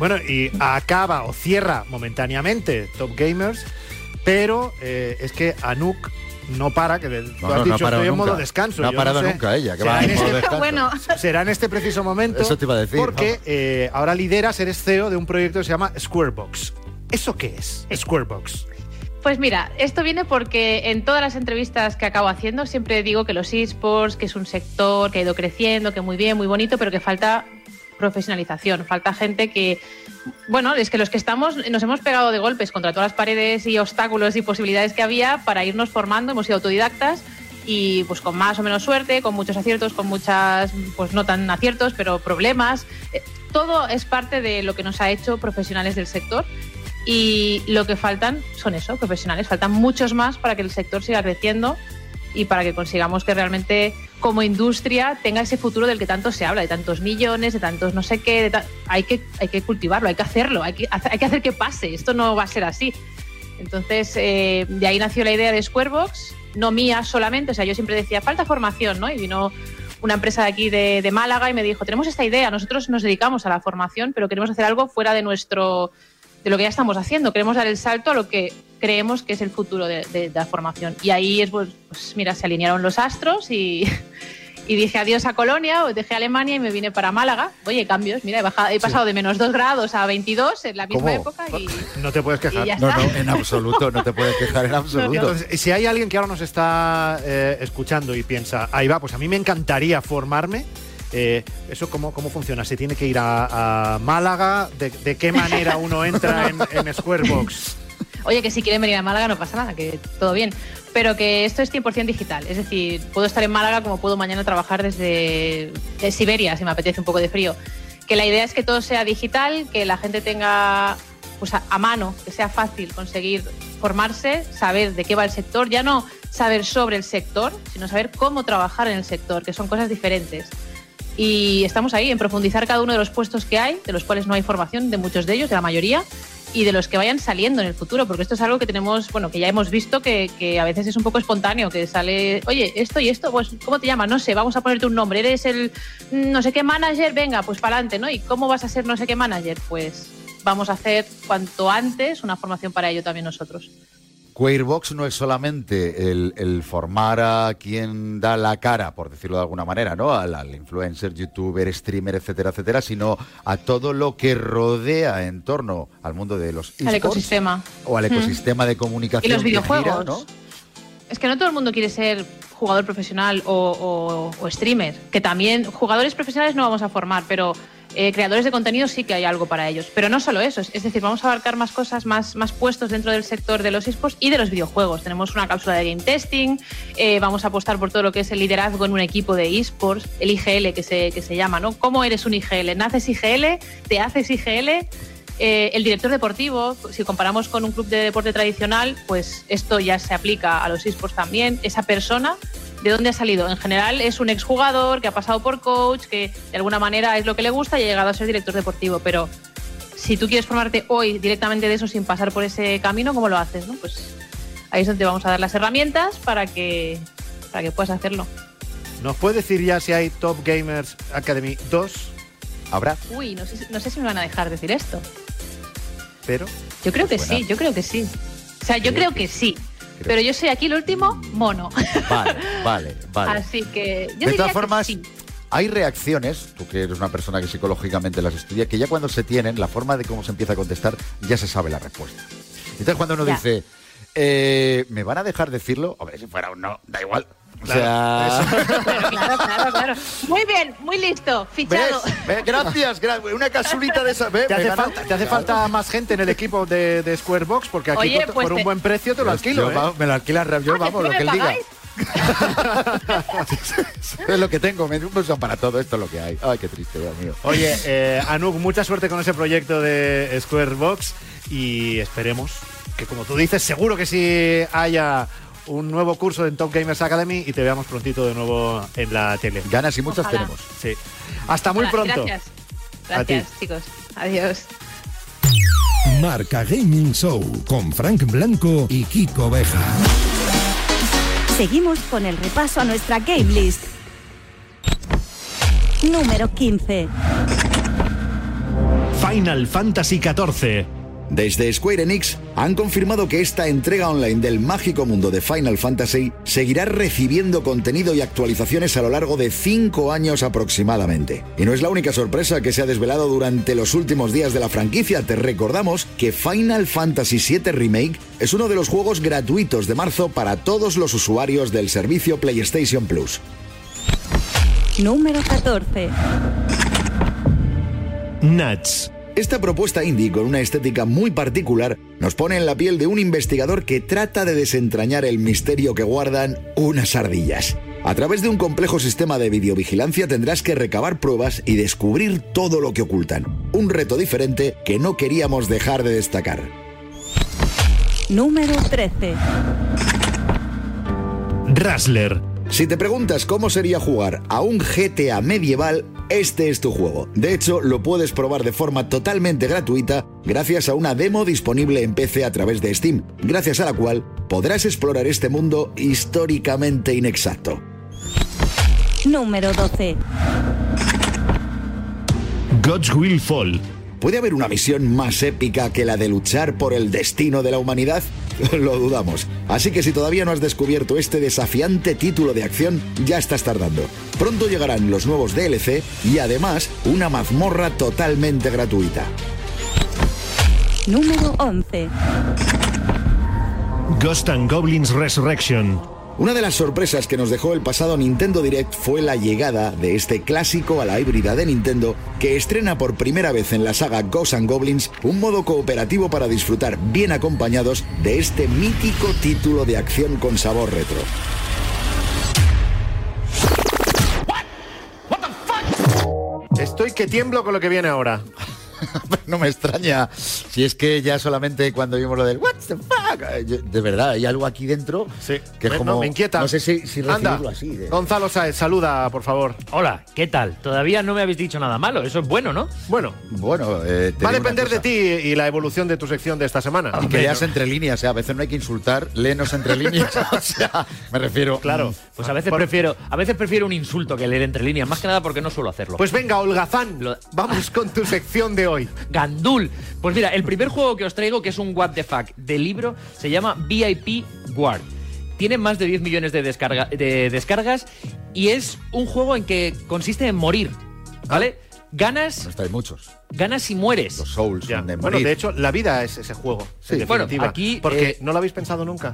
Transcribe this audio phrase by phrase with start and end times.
[0.03, 3.65] Bueno, y acaba o cierra momentáneamente Top Gamers,
[4.25, 6.11] pero eh, es que Anuk
[6.57, 8.81] no para, que tú No, has no, no ha dicho parado estoy en modo descanso.
[8.81, 9.27] No ha parado sé.
[9.31, 10.57] nunca ella, que va en este- descanso.
[10.57, 12.41] Bueno, Será en este preciso momento.
[12.41, 15.63] Eso te iba a decir, Porque eh, ahora lideras, eres CEO de un proyecto que
[15.63, 16.73] se llama Squarebox.
[17.09, 17.87] ¿Eso qué es?
[17.95, 18.67] Squarebox.
[19.21, 23.31] Pues mira, esto viene porque en todas las entrevistas que acabo haciendo siempre digo que
[23.31, 26.77] los esports, que es un sector que ha ido creciendo, que muy bien, muy bonito,
[26.77, 27.45] pero que falta
[28.03, 29.79] profesionalización, falta gente que,
[30.49, 33.65] bueno, es que los que estamos nos hemos pegado de golpes contra todas las paredes
[33.65, 37.23] y obstáculos y posibilidades que había para irnos formando, hemos sido autodidactas
[37.65, 41.49] y pues con más o menos suerte, con muchos aciertos, con muchas, pues no tan
[41.49, 42.85] aciertos, pero problemas.
[43.13, 46.43] Eh, Todo es parte de lo que nos ha hecho profesionales del sector
[47.05, 49.47] y lo que faltan son eso, profesionales.
[49.47, 51.77] Faltan muchos más para que el sector siga creciendo
[52.33, 56.45] y para que consigamos que realmente como industria tenga ese futuro del que tanto se
[56.45, 60.07] habla, de tantos millones, de tantos no sé qué, de hay, que, hay que cultivarlo,
[60.07, 62.63] hay que hacerlo, hay que, hay que hacer que pase, esto no va a ser
[62.63, 62.93] así.
[63.59, 67.75] Entonces, eh, de ahí nació la idea de Squarebox, no mía solamente, o sea, yo
[67.75, 69.09] siempre decía, falta formación, ¿no?
[69.09, 69.51] Y vino
[70.01, 73.03] una empresa de aquí de, de Málaga y me dijo, tenemos esta idea, nosotros nos
[73.03, 75.91] dedicamos a la formación, pero queremos hacer algo fuera de nuestro
[76.45, 78.53] de lo que ya estamos haciendo, queremos dar el salto a lo que
[78.83, 80.93] creemos que es el futuro de, de- de la formación.
[81.01, 83.87] Y ahí es, pues, pues, mira, se alinearon los astros y,
[84.67, 87.51] y dije adiós a Colonia, dejé Alemania y me vine para Málaga.
[87.65, 90.85] Oye, cambios, mira, he, bajado- he pasado de menos 2 grados a 22 en la
[90.87, 91.21] misma ¿Cómo?
[91.21, 91.65] época y...
[92.01, 92.67] No te puedes quejar.
[92.81, 95.13] No, no, en absoluto, no te puedes quejar en absoluto.
[95.31, 99.13] Entonces, si hay alguien que ahora nos está eh, escuchando y piensa, ahí va, pues
[99.13, 100.65] a mí me encantaría formarme.
[101.13, 102.65] eh, ¿Eso cómo, cómo funciona?
[102.65, 104.69] ¿Se tiene que ir a, a Málaga?
[104.77, 107.77] ¿De, de qué manera uno entra en, en Squarebox?
[108.25, 110.51] Oye, que si quieren venir a Málaga no pasa nada, que todo bien.
[110.93, 112.45] Pero que esto es 100% digital.
[112.47, 116.71] Es decir, puedo estar en Málaga como puedo mañana trabajar desde eh, Siberia, si me
[116.71, 117.55] apetece un poco de frío.
[118.07, 120.97] Que la idea es que todo sea digital, que la gente tenga
[121.39, 123.43] pues, a, a mano, que sea fácil conseguir
[123.79, 128.11] formarse, saber de qué va el sector, ya no saber sobre el sector, sino saber
[128.11, 130.49] cómo trabajar en el sector, que son cosas diferentes.
[131.15, 134.25] Y estamos ahí en profundizar cada uno de los puestos que hay, de los cuales
[134.25, 136.03] no hay formación, de muchos de ellos, de la mayoría,
[136.53, 139.11] y de los que vayan saliendo en el futuro, porque esto es algo que tenemos,
[139.11, 142.73] bueno, que ya hemos visto que, a veces es un poco espontáneo, que sale, oye,
[142.75, 144.09] esto y esto, pues, ¿cómo te llamas?
[144.09, 145.71] No sé, vamos a ponerte un nombre, eres el
[146.11, 148.09] mm, no sé qué manager, venga, pues para adelante, ¿no?
[148.09, 149.57] ¿Y cómo vas a ser no sé qué manager?
[149.67, 150.07] Pues
[150.43, 153.69] vamos a hacer cuanto antes una formación para ello también nosotros.
[154.35, 159.43] Queerbox no es solamente el, el formar a quien da la cara, por decirlo de
[159.43, 160.11] alguna manera, ¿no?
[160.13, 165.89] Al, al influencer, youtuber, streamer, etcétera, etcétera, sino a todo lo que rodea en torno
[166.01, 167.61] al mundo de los Al esports ecosistema.
[167.85, 168.13] o al Mm.
[168.13, 170.05] ecosistema de Y comunicación los que gira, videojuegos.
[170.05, 170.25] ¿no?
[171.09, 175.21] Es que no todo el mundo quiere ser jugador profesional o, o- o streamer, que
[175.21, 177.53] también jugadores profesionales no vamos a formar, pero
[177.95, 179.87] eh, creadores de contenido sí que hay algo para ellos.
[179.93, 183.11] Pero no solo eso, es decir, vamos a abarcar más cosas, más, más puestos dentro
[183.11, 185.03] del sector de los esports y de los videojuegos.
[185.03, 186.57] Tenemos una cápsula de game testing,
[186.97, 189.59] eh, vamos a apostar por todo lo que es el liderazgo en un equipo de
[189.59, 191.73] esports, el IGL que se, que se llama, ¿no?
[191.73, 192.75] ¿Cómo eres un IGL?
[192.75, 193.59] ¿Naces IGL?
[193.87, 194.87] ¿Te haces IGL?
[195.39, 199.97] Eh, el director deportivo, si comparamos con un club de deporte tradicional, pues esto ya
[199.97, 201.59] se aplica a los esports también.
[201.63, 202.37] Esa persona,
[202.83, 203.49] ¿de dónde ha salido?
[203.49, 207.25] En general es un exjugador que ha pasado por coach, que de alguna manera es
[207.25, 208.99] lo que le gusta y ha llegado a ser director deportivo.
[208.99, 209.29] Pero
[209.95, 213.37] si tú quieres formarte hoy directamente de eso sin pasar por ese camino, ¿cómo lo
[213.37, 213.67] haces?
[213.67, 213.75] no?
[213.75, 214.09] Pues
[214.71, 216.99] ahí es donde te vamos a dar las herramientas para que,
[217.51, 218.27] para que puedas hacerlo.
[219.01, 221.91] ¿Nos puede decir ya si hay Top Gamers Academy 2?
[222.71, 224.99] Habrá, Uy, no sé, si- no sé si me van a dejar decir esto.
[226.25, 226.45] Pero
[226.83, 227.37] Yo creo que Buena.
[227.37, 228.07] sí, yo creo que sí.
[228.61, 229.57] O sea, yo Creo que- que sí.
[229.93, 230.07] Creo.
[230.07, 231.69] Pero yo soy aquí el último mono.
[232.09, 233.39] vale, vale, vale.
[233.39, 235.01] Así que yo de todas formas, sí.
[235.49, 239.23] hay reacciones, tú que eres una persona que psicológicamente las estudia, que ya cuando se
[239.23, 242.21] tienen, la forma de cómo se empieza a contestar, ya se sabe la respuesta.
[242.71, 243.35] Entonces cuando uno Ya.
[243.35, 243.63] dice,
[244.15, 245.95] eh, ¿me van a dejar decirlo?
[245.99, 247.25] Hombre, si fuera un no, da igual.
[247.63, 249.93] O sea, Claro, claro, claro, claro.
[250.27, 252.01] Muy bien, muy listo, fichado.
[252.27, 252.43] ¿Ves?
[252.45, 254.29] Gracias, gra- una casulita de esa.
[254.29, 254.47] ¿ves?
[254.47, 255.29] ¿te hace, falta, te hace Claro.
[255.29, 257.69] falta más gente en el equipo de, de Squarebox?
[257.69, 259.71] Porque aquí Oye, por, pues por un buen precio te lo alquilo.
[259.71, 259.93] Yo, ¿eh?
[259.97, 261.55] me lo alquilan, yo Ah, vamos, lo ¿después que él diga.
[264.27, 266.37] es lo que tengo, me usan para todo esto es lo que hay.
[266.41, 267.35] Ay, qué triste, Dios mío.
[267.43, 271.13] Oye, eh, Anuk, mucha suerte con ese proyecto de Squarebox
[271.49, 272.51] y esperemos
[272.97, 275.27] que, como tú dices, seguro que sí haya
[275.67, 279.37] un nuevo curso en Top Gamers Academy y te veamos prontito de nuevo en la
[279.37, 279.61] tele.
[279.69, 280.39] Ganas y muchas Ojalá.
[280.39, 280.59] tenemos.
[280.81, 280.93] Sí.
[281.47, 282.25] Hasta muy pronto.
[282.25, 282.43] Gracias.
[283.09, 283.33] A ti.
[283.35, 283.83] Gracias, chicos.
[284.15, 284.65] Adiós.
[286.21, 289.81] Marca Gaming Show con Frank Blanco y Kiko Beja.
[291.57, 293.83] Seguimos con el repaso a nuestra game list.
[296.03, 297.07] Número 15.
[299.29, 300.85] Final Fantasy XIV.
[301.29, 306.31] Desde Square Enix han confirmado que esta entrega online del mágico mundo de Final Fantasy
[306.43, 311.43] seguirá recibiendo contenido y actualizaciones a lo largo de cinco años aproximadamente.
[311.57, 314.59] Y no es la única sorpresa que se ha desvelado durante los últimos días de
[314.59, 315.21] la franquicia.
[315.21, 320.29] Te recordamos que Final Fantasy VII Remake es uno de los juegos gratuitos de marzo
[320.29, 323.41] para todos los usuarios del servicio PlayStation Plus.
[324.99, 326.09] Número 14.
[328.41, 329.11] Nuts.
[329.35, 333.17] Esta propuesta indie con una estética muy particular nos pone en la piel de un
[333.17, 337.75] investigador que trata de desentrañar el misterio que guardan unas ardillas.
[338.03, 342.79] A través de un complejo sistema de videovigilancia tendrás que recabar pruebas y descubrir todo
[342.79, 343.69] lo que ocultan.
[343.71, 346.61] Un reto diferente que no queríamos dejar de destacar.
[348.29, 349.33] Número 13.
[351.69, 352.39] Rassler.
[352.69, 357.27] Si te preguntas cómo sería jugar a un GTA medieval, este es tu juego.
[357.35, 362.13] De hecho, lo puedes probar de forma totalmente gratuita gracias a una demo disponible en
[362.13, 367.81] PC a través de Steam, gracias a la cual podrás explorar este mundo históricamente inexacto.
[369.25, 370.15] Número 12.
[372.81, 373.79] God's Will Fall.
[374.19, 377.77] ¿Puede haber una misión más épica que la de luchar por el destino de la
[377.77, 378.23] humanidad?
[378.71, 379.47] Lo dudamos.
[379.67, 384.03] Así que si todavía no has descubierto este desafiante título de acción, ya estás tardando.
[384.37, 389.25] Pronto llegarán los nuevos DLC y además una mazmorra totalmente gratuita.
[391.07, 392.09] Número 11.
[394.21, 396.12] Ghost and Goblins Resurrection.
[396.39, 400.15] Una de las sorpresas que nos dejó el pasado Nintendo Direct fue la llegada de
[400.15, 404.23] este clásico a la híbrida de Nintendo que estrena por primera vez en la saga
[404.23, 409.97] Ghosts and Goblins un modo cooperativo para disfrutar bien acompañados de este mítico título de
[409.97, 411.17] acción con sabor retro.
[416.79, 418.41] Estoy que tiemblo con lo que viene ahora.
[419.47, 420.29] no me extraña.
[420.35, 424.01] Si es que ya solamente cuando vimos lo del What the fuck, eh, yo- de
[424.01, 425.59] verdad, hay algo aquí dentro Sí.
[425.79, 426.11] que es Me- como.
[426.13, 426.59] no, me inquieta.
[426.59, 427.89] No sé si, si Anda, así.
[427.95, 429.75] de- Gonzalo Saez, saluda, por favor.
[429.91, 430.77] Hola, ¿qué tal?
[430.81, 432.87] Todavía no me habéis dicho nada malo, eso es bueno, ¿no?
[433.07, 436.59] Bueno, Bueno, eh, te va a depender de ti y la evolución de tu sección
[436.59, 437.11] de esta semana.
[437.21, 439.95] Y que leas entre líneas, o sea, a veces no hay que insultar, léenos entre
[439.95, 440.31] líneas.
[440.51, 441.79] o sea, me refiero.
[441.79, 442.13] Claro.
[442.35, 445.19] Pues a veces Por- prefiero, a veces prefiero un insulto que leer entre líneas, más
[445.19, 446.17] que nada porque no suelo hacerlo.
[446.17, 448.92] Pues venga, Holgazán, Lo- vamos con tu sección de hoy.
[449.29, 449.89] Gandul.
[450.21, 452.77] Pues mira, el primer juego que os traigo, que es un What the fuck de
[452.79, 455.01] libro, se llama VIP Guard.
[455.57, 458.05] Tiene más de 10 millones de, descarga- de descargas
[458.53, 460.89] y es un juego en que consiste en morir,
[461.47, 461.77] ¿vale?
[462.11, 463.31] Ganas, No estáis muchos.
[463.49, 464.37] ganas y mueres.
[464.37, 466.87] Los Souls de Bueno, de hecho, la vida es ese juego.
[466.99, 467.19] Sí.
[467.21, 469.33] en Bueno, aquí, Porque eh, no lo habéis pensado nunca.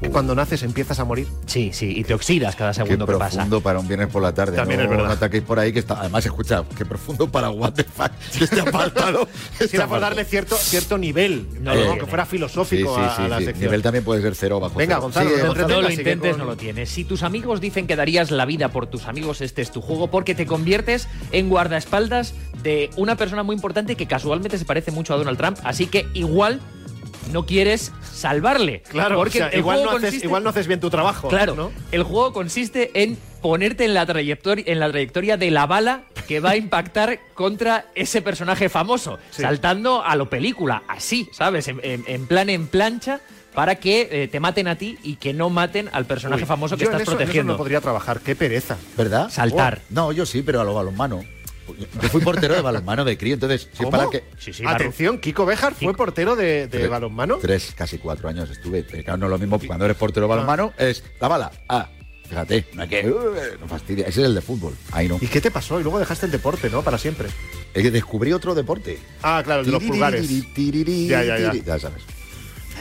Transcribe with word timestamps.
Que 0.00 0.10
cuando 0.10 0.34
naces 0.34 0.62
empiezas 0.62 0.98
a 1.00 1.04
morir. 1.04 1.26
Sí, 1.46 1.70
sí, 1.72 1.94
y 1.96 2.04
te 2.04 2.12
oxidas 2.14 2.56
cada 2.56 2.72
Qué 2.72 2.76
segundo 2.82 3.06
que 3.06 3.14
pasa. 3.14 3.36
profundo 3.36 3.60
para 3.62 3.78
un 3.78 3.88
viernes 3.88 4.08
por 4.08 4.22
la 4.22 4.34
tarde. 4.34 4.56
También 4.56 4.80
no, 4.80 4.84
es 4.84 4.90
verdad. 4.90 5.06
no 5.06 5.12
ataquéis 5.12 5.42
por 5.44 5.58
ahí 5.58 5.72
que 5.72 5.78
está. 5.78 5.98
Además, 6.00 6.26
escucha, 6.26 6.62
qué 6.76 6.84
profundo 6.84 7.26
para 7.30 7.48
what 7.50 7.72
the 7.72 7.84
fuck. 7.84 8.10
Esté 8.38 8.60
apartado. 8.60 9.26
Quisiéramos 9.58 10.00
darle 10.00 10.24
cierto, 10.24 10.56
cierto 10.56 10.98
nivel, 10.98 11.46
No 11.60 11.74
lo 11.74 11.94
que 11.98 12.06
fuera 12.06 12.26
filosófico 12.26 12.94
sí, 12.96 13.02
sí, 13.16 13.22
a 13.22 13.28
la 13.28 13.38
sección. 13.38 13.60
Nivel 13.60 13.82
también 13.82 14.04
puede 14.04 14.20
ser 14.20 14.34
cero 14.34 14.60
bajo 14.60 14.74
Venga, 14.76 14.96
cero. 14.96 15.02
Gonzalo, 15.02 15.30
no 15.30 15.46
Gonzalo. 15.46 15.68
No 15.68 15.80
lo 15.82 15.90
intentes, 15.90 16.30
con- 16.32 16.38
no 16.40 16.44
lo 16.44 16.56
tienes. 16.56 16.90
Si 16.90 17.04
tus 17.04 17.22
amigos 17.22 17.60
dicen 17.60 17.86
que 17.86 17.96
darías 17.96 18.30
la 18.30 18.44
vida 18.44 18.68
por 18.68 18.86
tus 18.88 19.06
amigos, 19.06 19.40
este 19.40 19.62
es 19.62 19.70
tu 19.70 19.80
juego, 19.80 20.10
porque 20.10 20.34
te 20.34 20.44
conviertes 20.44 21.08
en 21.32 21.48
guardaespaldas 21.48 22.34
de 22.62 22.90
una 22.96 23.16
persona 23.16 23.42
muy 23.42 23.54
importante 23.56 23.96
que 23.96 24.06
casualmente 24.06 24.58
se 24.58 24.64
parece 24.64 24.90
mucho 24.90 25.14
a 25.14 25.16
Donald 25.16 25.38
Trump, 25.38 25.58
así 25.64 25.86
que 25.86 26.06
igual 26.14 26.60
no 27.32 27.46
quieres 27.46 27.92
salvarle. 28.12 28.82
Claro, 28.88 29.16
porque 29.16 29.38
o 29.38 29.42
sea, 29.42 29.48
el 29.48 29.60
igual, 29.60 29.82
no 29.82 29.90
haces, 29.90 30.00
consiste- 30.02 30.26
igual 30.26 30.44
no 30.44 30.50
haces 30.50 30.66
bien 30.66 30.80
tu 30.80 30.90
trabajo. 30.90 31.28
Claro, 31.28 31.54
¿no? 31.54 31.72
el 31.92 32.02
juego 32.02 32.32
consiste 32.32 32.90
en 33.02 33.16
ponerte 33.42 33.84
en 33.84 33.94
la 33.94 34.06
trayectoria 34.06 34.64
en 34.66 34.80
la 34.80 34.88
trayectoria 34.90 35.36
de 35.36 35.50
la 35.50 35.66
bala 35.66 36.04
que 36.26 36.40
va 36.40 36.50
a 36.50 36.56
impactar 36.56 37.18
contra 37.34 37.86
ese 37.94 38.22
personaje 38.22 38.68
famoso, 38.70 39.18
Sí. 39.30 39.42
saltando 39.42 40.02
a 40.02 40.16
lo 40.16 40.30
película, 40.30 40.82
así, 40.88 41.28
¿sabes? 41.32 41.68
En, 41.68 41.80
en- 41.82 42.04
en 42.06 42.26
plan 42.26 42.48
en 42.48 42.66
plancha 42.66 43.20
para 43.54 43.76
que 43.76 44.08
eh, 44.10 44.28
te 44.28 44.40
maten 44.40 44.66
a 44.66 44.76
ti 44.76 44.98
y 45.02 45.16
que 45.16 45.32
no 45.34 45.48
maten 45.50 45.88
al 45.92 46.06
personaje 46.06 46.42
Uy, 46.42 46.48
famoso 46.48 46.76
que 46.76 46.84
yo 46.84 46.90
en 46.90 46.96
estás 46.96 47.02
eso- 47.02 47.12
en 47.12 47.16
eso 47.16 47.24
protegiendo. 47.24 47.52
no 47.52 47.56
podría 47.58 47.80
trabajar, 47.80 48.20
qué 48.20 48.34
pereza. 48.34 48.76
¿Verdad? 48.96 49.28
Saltar. 49.30 49.80
Oh, 49.82 49.86
no, 49.90 50.12
yo 50.12 50.24
sí, 50.26 50.42
pero 50.42 50.60
a 50.60 50.64
lo 50.64 50.74
balonmano. 50.74 51.22
Yo 52.02 52.08
fui 52.08 52.20
portero 52.20 52.54
de 52.54 52.60
balonmano 52.60 53.04
de 53.04 53.16
crío, 53.16 53.34
entonces, 53.34 53.62
si 53.62 53.68
es 53.68 53.78
¿Cómo? 53.78 53.90
para 53.90 54.10
que. 54.10 54.24
Sí, 54.38 54.52
sí, 54.52 54.62
Atención, 54.66 55.18
Kiko 55.18 55.46
Bejar 55.46 55.74
fue 55.74 55.94
portero 55.94 56.36
de, 56.36 56.66
de 56.66 56.68
Tres- 56.68 56.90
balonmano. 56.90 57.38
Tres, 57.38 57.72
casi 57.76 57.98
cuatro 57.98 58.28
años 58.28 58.50
estuve. 58.50 58.82
Pero 58.82 59.02
claro, 59.04 59.18
no 59.18 59.26
es 59.26 59.30
lo 59.30 59.38
mismo 59.38 59.58
cuando 59.58 59.84
eres 59.84 59.96
portero 59.96 60.26
de 60.26 60.30
balonmano, 60.30 60.72
es 60.78 61.02
la 61.20 61.28
bala. 61.28 61.52
Ah, 61.68 61.88
fíjate, 62.28 62.66
no 62.74 62.82
hay 62.82 62.88
que. 62.88 63.08
uh, 63.08 63.34
no 63.60 63.68
fastidia. 63.68 64.06
Ese 64.06 64.20
es 64.20 64.26
el 64.26 64.34
de 64.34 64.40
fútbol. 64.42 64.74
Ahí 64.92 65.08
no. 65.08 65.18
¿Y 65.20 65.26
qué 65.26 65.40
te 65.40 65.50
pasó? 65.50 65.80
Y 65.80 65.82
luego 65.82 65.98
dejaste 65.98 66.26
el 66.26 66.32
deporte, 66.32 66.68
¿no? 66.70 66.82
Para 66.82 66.98
siempre. 66.98 67.28
Es 67.72 67.82
que 67.82 67.90
descubrí 67.90 68.32
otro 68.32 68.54
deporte. 68.54 68.98
Ah, 69.22 69.42
claro, 69.44 69.60
el 69.60 69.66
de 69.66 69.72
los 69.72 69.82
pulgares. 69.82 70.28
Ya, 71.08 71.22
ya, 71.24 71.38
ya. 71.38 71.52
Ya 71.54 71.78
sabes. 71.78 72.02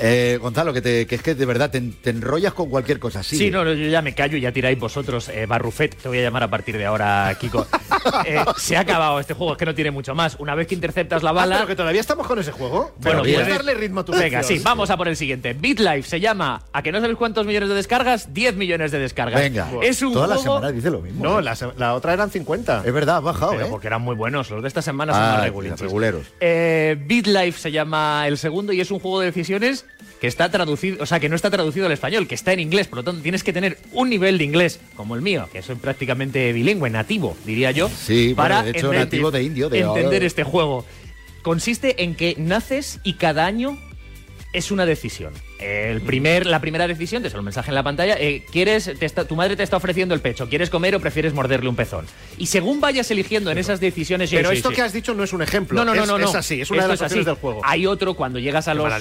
Eh, 0.01 0.37
Gonzalo, 0.41 0.73
que, 0.73 0.81
te- 0.81 1.05
que 1.07 1.15
es 1.15 1.21
que 1.21 1.35
de 1.35 1.45
verdad 1.45 1.69
te, 1.71 1.79
te 1.81 2.09
enrollas 2.09 2.53
con 2.53 2.69
cualquier 2.69 2.99
cosa. 2.99 3.23
Sí, 3.23 3.37
Sigue. 3.37 3.51
no, 3.51 3.63
no, 3.63 3.73
yo 3.73 3.87
ya 3.87 4.01
me 4.01 4.13
callo 4.15 4.37
y 4.37 4.41
ya 4.41 4.51
tiráis 4.51 4.79
vosotros. 4.79 5.29
Eh, 5.29 5.45
Barrufet, 5.45 5.95
te 5.95 6.07
voy 6.07 6.19
a 6.19 6.23
llamar 6.23 6.43
a 6.43 6.49
partir 6.49 6.77
de 6.77 6.85
ahora, 6.85 7.35
Kiko. 7.39 7.65
Eh, 8.25 8.43
se 8.57 8.75
ha 8.75 8.81
acabado 8.81 9.17
este 9.19 9.33
juego, 9.33 9.53
es 9.53 9.57
que 9.57 9.65
no 9.65 9.73
tiene 9.73 9.89
mucho 9.89 10.13
más. 10.13 10.35
Una 10.39 10.55
vez 10.55 10.67
que 10.67 10.75
interceptas 10.75 11.23
la 11.23 11.29
Ah, 11.29 11.33
bala. 11.33 11.55
pero 11.55 11.67
que 11.67 11.75
todavía 11.75 12.01
estamos 12.01 12.27
con 12.27 12.37
ese 12.37 12.51
juego. 12.51 12.93
Bueno, 12.97 13.19
puedes 13.19 13.35
puedes- 13.35 13.49
darle 13.55 13.73
ritmo 13.75 14.01
a 14.01 14.05
tu 14.05 14.11
Venga, 14.11 14.43
sí, 14.43 14.59
vamos 14.61 14.89
a 14.89 14.97
por 14.97 15.07
el 15.07 15.15
siguiente. 15.15 15.53
BitLife 15.53 16.03
se 16.09 16.19
llama, 16.19 16.63
a 16.73 16.81
que 16.83 16.91
no 16.91 16.99
sabéis 16.99 17.17
cuántos 17.17 17.45
millones 17.45 17.69
de 17.69 17.75
descargas, 17.75 18.33
10 18.33 18.55
millones 18.57 18.91
de 18.91 18.99
descargas. 18.99 19.39
Venga. 19.39 19.69
Es 19.81 20.01
un 20.01 20.11
Toda 20.13 20.27
la 20.27 20.35
juego. 20.35 20.55
semana 20.57 20.71
dice 20.73 20.91
lo 20.91 20.99
mismo. 20.99 21.23
No, 21.23 21.39
¿eh? 21.39 21.43
la, 21.43 21.57
la 21.77 21.93
otra 21.93 22.13
eran 22.13 22.29
50. 22.29 22.83
Es 22.85 22.93
verdad, 22.93 23.17
ha 23.17 23.19
bajado, 23.21 23.53
Pero 23.53 23.65
¿eh? 23.65 23.69
porque 23.71 23.87
eran 23.87 24.01
muy 24.01 24.15
buenos, 24.15 24.49
los 24.51 24.61
de 24.61 24.67
esta 24.67 24.81
semana 24.81 25.13
son 25.13 25.21
Ah, 25.23 25.25
más 25.37 25.77
sí, 25.79 25.83
reguleros. 25.85 26.25
Eh, 26.41 26.97
BitLife 27.07 27.57
se 27.59 27.71
llama 27.71 28.25
el 28.27 28.37
segundo 28.37 28.73
y 28.73 28.81
es 28.81 28.91
un 28.91 28.99
juego 28.99 29.21
de 29.21 29.27
decisiones 29.27 29.82
que 30.21 30.27
está 30.27 30.49
traducido, 30.49 31.03
o 31.03 31.05
sea, 31.05 31.19
que 31.19 31.27
no 31.27 31.35
está 31.35 31.49
traducido 31.51 31.85
al 31.85 31.91
español, 31.91 32.27
que 32.27 32.35
está 32.35 32.53
en 32.53 32.61
inglés, 32.61 32.87
por 32.87 32.97
lo 32.99 33.03
tanto 33.03 33.21
tienes 33.21 33.43
que 33.43 33.51
tener 33.51 33.77
un 33.91 34.09
nivel 34.09 34.37
de 34.37 34.45
inglés 34.45 34.79
como 34.95 35.15
el 35.15 35.21
mío, 35.21 35.49
que 35.51 35.61
soy 35.61 35.75
prácticamente 35.75 36.53
bilingüe, 36.53 36.89
nativo, 36.89 37.35
diría 37.45 37.71
yo, 37.71 37.89
Sí, 37.89 38.33
para 38.35 38.61
bueno, 38.61 38.71
de 38.71 38.71
hecho, 38.77 38.87
entender- 38.87 39.05
nativo 39.05 39.31
de 39.31 39.43
indio, 39.43 39.69
de 39.69 39.79
entender 39.79 40.05
ahora- 40.13 40.25
este 40.25 40.43
juego. 40.43 40.85
Consiste 41.41 42.03
en 42.03 42.15
que 42.15 42.35
naces 42.37 42.99
y 43.03 43.15
cada 43.15 43.45
año 43.45 43.77
es 44.53 44.71
una 44.71 44.85
decisión. 44.85 45.33
El 45.63 46.01
primer, 46.01 46.45
la 46.45 46.59
primera 46.59 46.87
decisión, 46.87 47.23
te 47.23 47.29
sale 47.29 47.39
un 47.39 47.45
mensaje 47.45 47.69
en 47.71 47.75
la 47.75 47.83
pantalla, 47.83 48.15
eh, 48.19 48.43
quieres, 48.51 48.91
te 48.99 49.05
está- 49.05 49.25
tu 49.25 49.35
madre 49.35 49.55
te 49.55 49.63
está 49.63 49.77
ofreciendo 49.77 50.13
el 50.13 50.21
pecho, 50.21 50.49
¿quieres 50.49 50.69
comer 50.69 50.95
o 50.95 50.99
prefieres 50.99 51.33
morderle 51.33 51.69
un 51.69 51.75
pezón? 51.75 52.05
Y 52.37 52.47
según 52.47 52.81
vayas 52.81 53.09
eligiendo 53.11 53.49
en 53.51 53.57
esas 53.57 53.79
decisiones... 53.79 54.29
Pero 54.29 54.49
sí, 54.49 54.57
esto 54.57 54.69
sí. 54.69 54.75
que 54.75 54.81
has 54.81 54.91
dicho 54.93 55.13
no 55.13 55.23
es 55.23 55.31
un 55.33 55.41
ejemplo. 55.41 55.77
No, 55.77 55.85
no, 55.85 55.95
no, 55.95 56.03
es, 56.03 56.07
no, 56.09 56.17
no. 56.19 56.29
Es 56.29 56.35
así, 56.35 56.61
es 56.61 56.69
una 56.71 56.83
de 56.83 56.87
las 56.89 57.01
opciones 57.01 57.25
del 57.25 57.35
juego. 57.35 57.61
Hay 57.63 57.85
otro 57.85 58.13
cuando 58.15 58.39
llegas 58.39 58.67
a 58.67 58.73
los, 58.73 58.91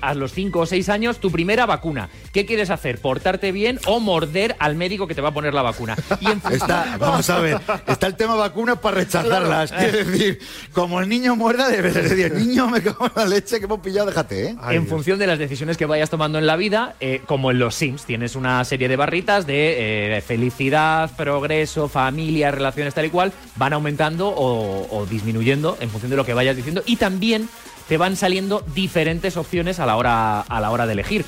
a 0.00 0.14
los 0.14 0.32
5 0.32 0.58
o 0.60 0.66
6 0.66 0.88
años, 0.88 1.18
tu 1.20 1.30
primera 1.30 1.64
vacuna. 1.66 2.10
¿Qué 2.32 2.44
quieres 2.44 2.70
hacer? 2.70 3.00
¿Portarte 3.00 3.52
bien 3.52 3.78
o 3.86 4.00
morder 4.00 4.56
al 4.58 4.74
médico 4.76 5.06
que 5.06 5.14
te 5.14 5.20
va 5.20 5.30
a 5.30 5.34
poner 5.34 5.54
la 5.54 5.62
vacuna? 5.62 5.96
Y 6.20 6.26
en 6.30 6.40
Está, 6.50 6.96
vamos 6.98 7.30
a 7.30 7.38
ver, 7.38 7.60
está 7.86 8.06
el 8.08 8.16
tema 8.16 8.34
vacunas 8.34 8.78
para 8.80 8.96
rechazarlas. 8.96 9.72
Quiero 9.72 10.04
decir, 10.04 10.40
como 10.72 11.00
el 11.00 11.08
niño 11.08 11.36
muerda, 11.36 11.68
debe 11.68 11.92
ser. 11.92 12.10
El 12.20 12.46
niño 12.46 12.68
me 12.68 12.82
cago 12.82 13.06
en 13.06 13.12
la 13.14 13.24
leche 13.24 13.58
que 13.58 13.64
hemos 13.64 13.80
pillado, 13.80 14.06
déjate, 14.06 14.46
¿eh? 14.48 14.56
Ay, 14.60 14.76
en 14.76 14.82
Dios. 14.82 14.90
función 14.90 15.18
de 15.18 15.26
las 15.26 15.38
decisiones 15.38 15.76
que 15.76 15.86
vayas 15.86 16.09
vayas 16.10 16.18
tomando 16.18 16.38
en 16.38 16.46
la 16.46 16.56
vida, 16.56 16.94
eh, 17.00 17.20
como 17.26 17.50
en 17.52 17.58
los 17.58 17.74
Sims. 17.76 18.04
Tienes 18.04 18.34
una 18.34 18.64
serie 18.64 18.88
de 18.88 18.96
barritas 18.96 19.46
de 19.46 20.16
eh, 20.16 20.20
felicidad, 20.22 21.10
progreso, 21.16 21.88
familia, 21.88 22.50
relaciones 22.50 22.94
tal 22.94 23.04
y 23.06 23.10
cual, 23.10 23.32
van 23.56 23.72
aumentando 23.72 24.28
o, 24.28 24.86
o 24.90 25.06
disminuyendo 25.06 25.76
en 25.80 25.88
función 25.88 26.10
de 26.10 26.16
lo 26.16 26.24
que 26.24 26.34
vayas 26.34 26.56
diciendo. 26.56 26.82
Y 26.86 26.96
también 26.96 27.48
te 27.88 27.96
van 27.96 28.16
saliendo 28.16 28.64
diferentes 28.74 29.36
opciones 29.36 29.78
a 29.78 29.86
la 29.86 29.96
hora, 29.96 30.40
a 30.40 30.60
la 30.60 30.70
hora 30.70 30.86
de 30.86 30.92
elegir. 30.94 31.24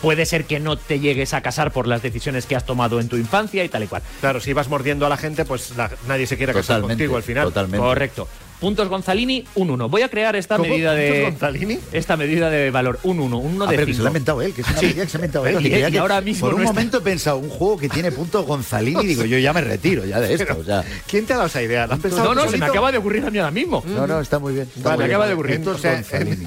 Puede 0.00 0.26
ser 0.26 0.44
que 0.44 0.60
no 0.60 0.76
te 0.76 1.00
llegues 1.00 1.34
a 1.34 1.40
casar 1.40 1.72
por 1.72 1.88
las 1.88 2.00
decisiones 2.00 2.46
que 2.46 2.54
has 2.54 2.64
tomado 2.64 3.00
en 3.00 3.08
tu 3.08 3.16
infancia 3.16 3.64
y 3.64 3.68
tal 3.68 3.82
y 3.82 3.86
cual. 3.88 4.02
Claro, 4.20 4.40
si 4.40 4.52
vas 4.52 4.68
mordiendo 4.68 5.06
a 5.06 5.08
la 5.08 5.16
gente, 5.16 5.44
pues 5.44 5.76
la- 5.76 5.90
nadie 6.06 6.26
se 6.26 6.36
quiere 6.36 6.52
casar 6.52 6.82
contigo 6.82 7.16
al 7.16 7.22
final. 7.24 7.44
totalmente. 7.44 7.78
Correcto. 7.78 8.28
Puntos 8.60 8.88
Gonzalini, 8.88 9.44
un 9.56 9.70
1. 9.70 9.88
Voy 9.90 10.02
a 10.02 10.08
crear 10.08 10.34
esta 10.34 10.56
¿Cómo? 10.56 10.68
medida 10.68 10.94
de. 10.94 11.08
¿Puntos 11.10 11.30
Gonzalini? 11.32 11.78
Esta 11.92 12.16
medida 12.16 12.48
de 12.48 12.70
valor. 12.70 12.98
Un 13.02 13.20
1, 13.20 13.36
un 13.38 13.54
1 13.56 13.64
Ah, 13.66 13.70
de 13.70 13.76
pero 13.76 13.86
que 13.86 13.92
se 13.94 13.98
lo 13.98 14.04
ha 14.04 14.08
5. 14.08 14.16
inventado 14.16 14.42
él, 14.42 14.54
que 14.54 14.60
es 14.62 14.68
una 14.68 14.78
Sí. 14.78 14.86
medida 14.86 15.04
que 15.04 15.10
se 15.10 15.16
ha 15.16 15.18
inventado 15.18 15.46
él. 15.46 15.56
Y- 15.60 15.62
que 15.64 15.70
creía 15.70 15.88
y 15.88 15.92
que 15.92 15.98
ahora 15.98 16.20
mismo 16.22 16.46
por 16.46 16.54
un 16.54 16.60
no 16.60 16.64
está- 16.64 16.72
momento 16.74 16.98
he 16.98 17.00
pensado, 17.02 17.36
un 17.38 17.50
juego 17.50 17.76
que 17.76 17.88
tiene 17.88 18.12
puntos 18.12 18.46
Gonzalini, 18.46 19.04
digo, 19.06 19.24
yo 19.24 19.38
ya 19.38 19.52
me 19.52 19.60
retiro 19.60 20.04
ya 20.06 20.20
de 20.20 20.32
esto. 20.34 20.56
O 20.58 20.64
sea, 20.64 20.84
¿Quién 21.06 21.26
te 21.26 21.34
ha 21.34 21.36
dado 21.36 21.48
esa 21.48 21.62
idea? 21.62 21.86
¿La 21.86 21.94
has 21.94 22.00
pensado 22.00 22.24
No, 22.34 22.34
no, 22.44 22.50
se 22.50 22.56
me 22.56 22.66
acaba 22.66 22.90
de 22.90 22.98
ocurrir 22.98 23.24
a 23.26 23.30
mí 23.30 23.38
ahora 23.38 23.50
mismo. 23.50 23.84
no, 23.86 24.06
no, 24.06 24.20
está 24.20 24.38
muy 24.38 24.54
bien. 24.54 24.68
está 24.74 24.90
Vale, 24.90 24.96
muy 24.96 25.02
me 25.02 25.08
bien. 25.08 25.14
acaba 25.16 25.26
de 25.28 25.34
ocurrir. 25.34 25.54
Entonces, 25.56 25.92
Gonzalini. 26.10 26.46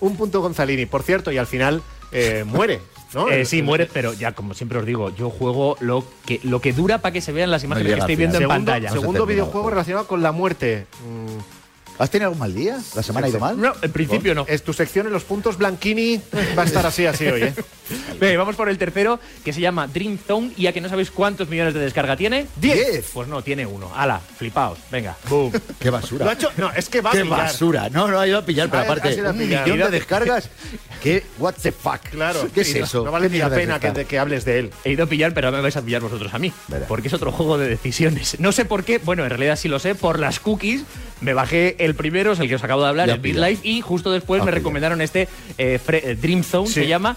un 0.00 0.16
punto 0.16 0.40
Gonzalini, 0.42 0.86
por 0.86 1.02
cierto, 1.02 1.32
y 1.32 1.38
al 1.38 1.46
final 1.46 1.82
eh, 2.12 2.44
muere, 2.46 2.80
¿no? 3.14 3.28
Eh, 3.28 3.44
sí, 3.44 3.62
muere, 3.62 3.88
pero 3.92 4.12
ya 4.12 4.32
como 4.32 4.54
siempre 4.54 4.78
os 4.78 4.86
digo, 4.86 5.14
yo 5.14 5.30
juego 5.30 5.76
lo 5.80 6.04
que, 6.26 6.40
lo 6.42 6.60
que 6.60 6.72
dura 6.72 6.98
para 6.98 7.12
que 7.12 7.20
se 7.20 7.32
vean 7.32 7.50
las 7.50 7.64
imágenes 7.64 7.94
que 7.94 8.00
estoy 8.00 8.16
viendo 8.16 8.36
en. 8.36 8.42
Segundo, 8.42 8.54
pantalla. 8.54 8.90
Segundo 8.90 9.26
videojuego 9.26 9.52
juego. 9.52 9.70
relacionado 9.70 10.06
con 10.06 10.22
la 10.22 10.32
muerte. 10.32 10.86
Mm, 11.06 11.61
¿Has 12.02 12.10
tenido 12.10 12.26
algún 12.30 12.40
mal 12.40 12.52
día? 12.52 12.78
¿La 12.96 13.02
semana 13.04 13.26
ha 13.28 13.30
ido 13.30 13.38
mal? 13.38 13.60
No, 13.60 13.72
en 13.80 13.92
principio 13.92 14.34
no. 14.34 14.44
Es 14.48 14.64
tu 14.64 14.72
sección 14.72 15.06
en 15.06 15.12
los 15.12 15.22
puntos 15.22 15.56
Blanquini. 15.56 16.20
Va 16.58 16.62
a 16.62 16.66
estar 16.66 16.84
así, 16.84 17.06
así 17.06 17.26
hoy, 17.26 17.42
¿eh? 17.44 17.54
Venga, 18.20 18.38
vamos 18.38 18.56
por 18.56 18.68
el 18.68 18.76
tercero, 18.76 19.20
que 19.44 19.52
se 19.52 19.60
llama 19.60 19.86
Dream 19.86 20.18
Zone, 20.18 20.52
y 20.56 20.62
ya 20.62 20.72
que 20.72 20.80
no 20.80 20.88
sabéis 20.88 21.10
cuántos 21.12 21.48
millones 21.48 21.74
de 21.74 21.80
descarga 21.80 22.16
tiene. 22.16 22.46
¡Diez! 22.56 23.08
Pues 23.12 23.28
no, 23.28 23.42
tiene 23.42 23.66
uno. 23.66 23.92
Ala, 23.94 24.18
flipaos. 24.18 24.78
Venga, 24.90 25.16
boom. 25.28 25.52
¡Qué 25.78 25.90
basura! 25.90 26.24
Lo 26.24 26.30
ha 26.30 26.34
hecho- 26.34 26.50
no, 26.56 26.72
es 26.72 26.88
que 26.88 27.00
va 27.02 27.10
a 27.10 27.12
¡Qué 27.12 27.22
pillar. 27.22 27.38
basura! 27.38 27.88
No, 27.90 28.08
no 28.08 28.18
ha 28.18 28.26
ido 28.26 28.38
a 28.38 28.44
pillar, 28.44 28.68
pero 28.68 28.82
aparte, 28.82 29.20
a 29.20 29.30
un 29.30 29.38
millón 29.38 29.78
de 29.78 29.90
descargas. 29.90 30.48
¿Qué? 31.02 31.24
¿What 31.38 31.54
the 31.62 31.70
fuck? 31.70 32.00
Claro. 32.10 32.48
¿Qué 32.52 32.62
es 32.62 32.74
no- 32.76 32.84
eso? 32.84 33.04
No, 33.04 33.12
vale 33.12 33.28
¿Qué 33.28 33.34
ni 33.34 33.38
la 33.40 33.50
pena 33.50 33.78
que, 33.78 33.90
de 33.92 34.04
que 34.06 34.18
hables 34.18 34.44
de 34.44 34.58
él. 34.58 34.70
He 34.84 34.90
ido 34.92 35.04
a 35.04 35.06
pillar, 35.06 35.34
pero 35.34 35.52
me 35.52 35.60
vais 35.60 35.76
a 35.76 35.82
pillar 35.82 36.00
vosotros 36.00 36.34
a 36.34 36.38
mí. 36.40 36.52
Verá. 36.66 36.86
Porque 36.86 37.06
es 37.08 37.14
otro 37.14 37.30
juego 37.30 37.58
de 37.58 37.68
decisiones. 37.68 38.40
No 38.40 38.50
sé 38.50 38.64
por 38.64 38.82
qué, 38.82 38.98
bueno, 38.98 39.22
en 39.22 39.30
realidad 39.30 39.54
sí 39.56 39.68
lo 39.68 39.78
sé, 39.78 39.94
por 39.94 40.18
las 40.18 40.40
cookies. 40.40 40.82
Me 41.22 41.34
bajé 41.34 41.76
el 41.78 41.94
primero, 41.94 42.32
es 42.32 42.40
el 42.40 42.48
que 42.48 42.56
os 42.56 42.64
acabo 42.64 42.82
de 42.82 42.88
hablar, 42.88 43.06
Ya 43.08 43.14
el. 43.14 43.20
BitLife, 43.20 43.66
y 43.66 43.80
justo 43.80 44.10
después 44.10 44.42
Ah, 44.42 44.44
me 44.44 44.50
pilla. 44.50 44.58
recomendaron 44.58 45.00
este 45.00 45.28
eh, 45.58 45.78
eh, 45.88 46.16
Dream 46.20 46.42
Zone, 46.42 46.66
Sí. 46.66 46.74
se 46.74 46.86
llama. 46.88 47.16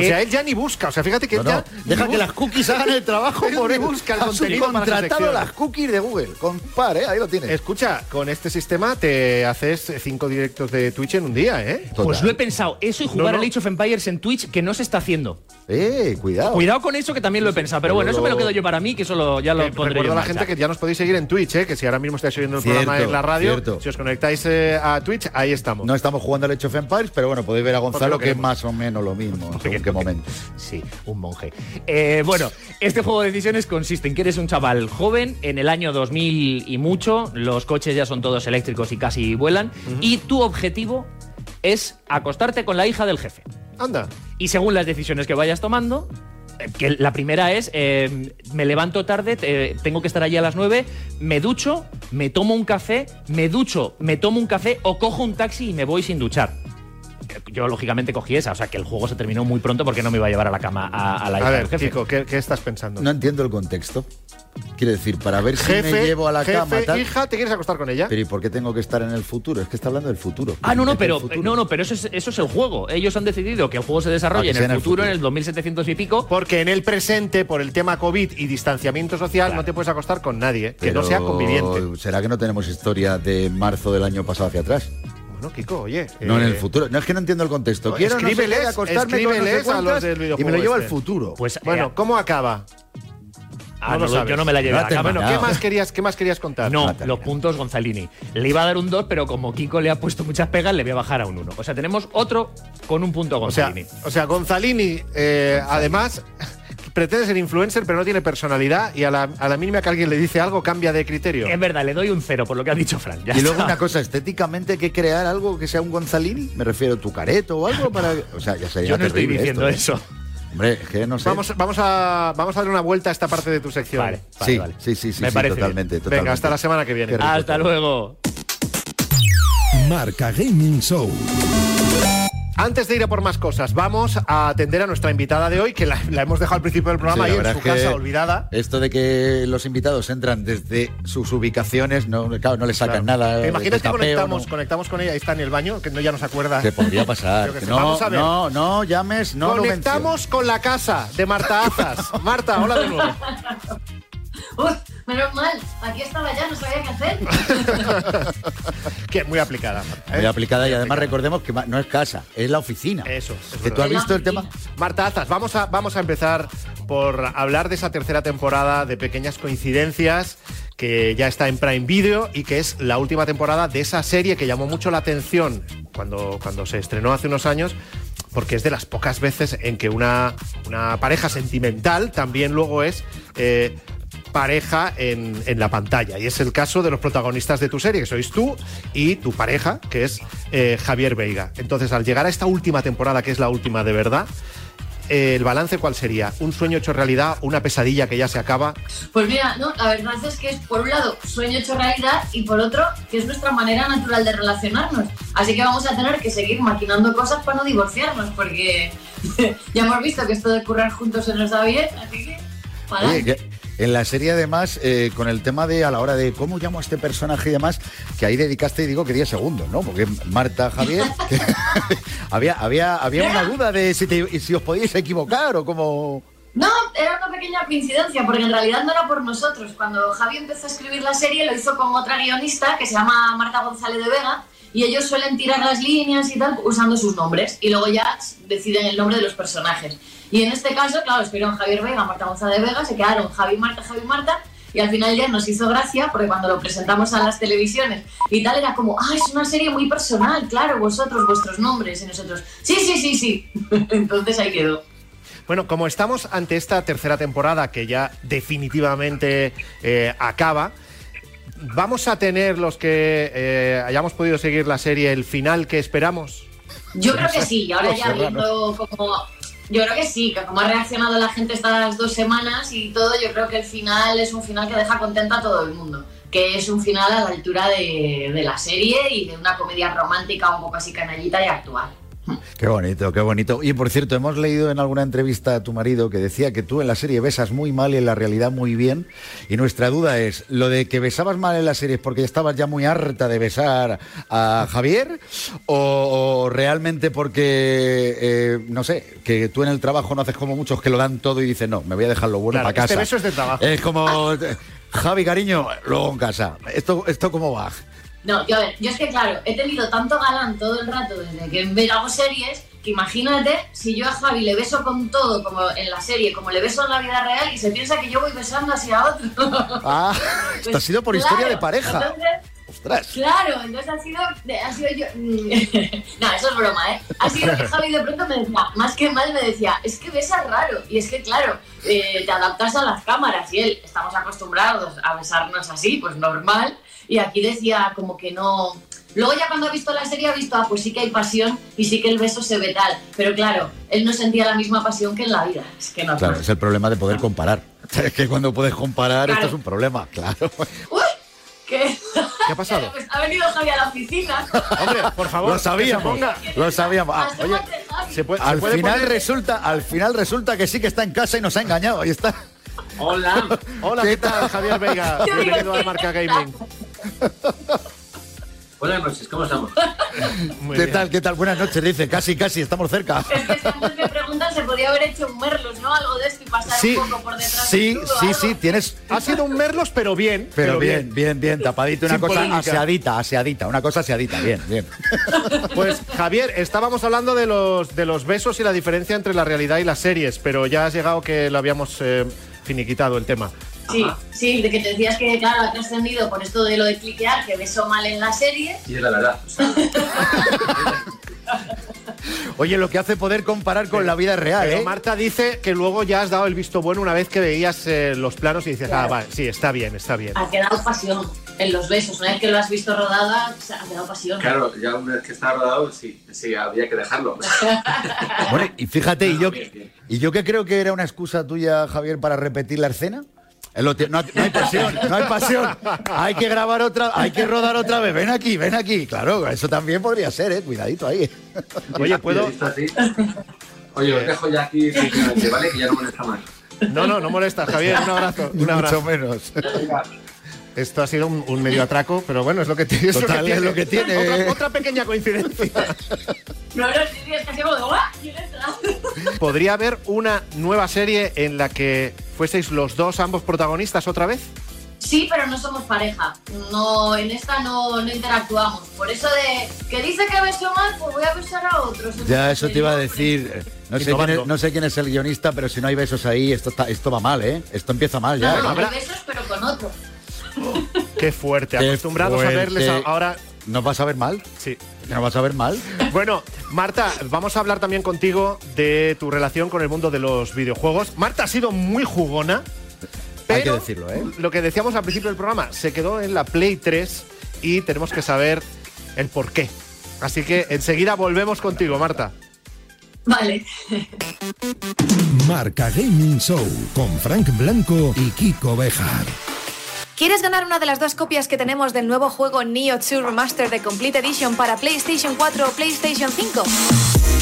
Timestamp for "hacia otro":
318.72-319.28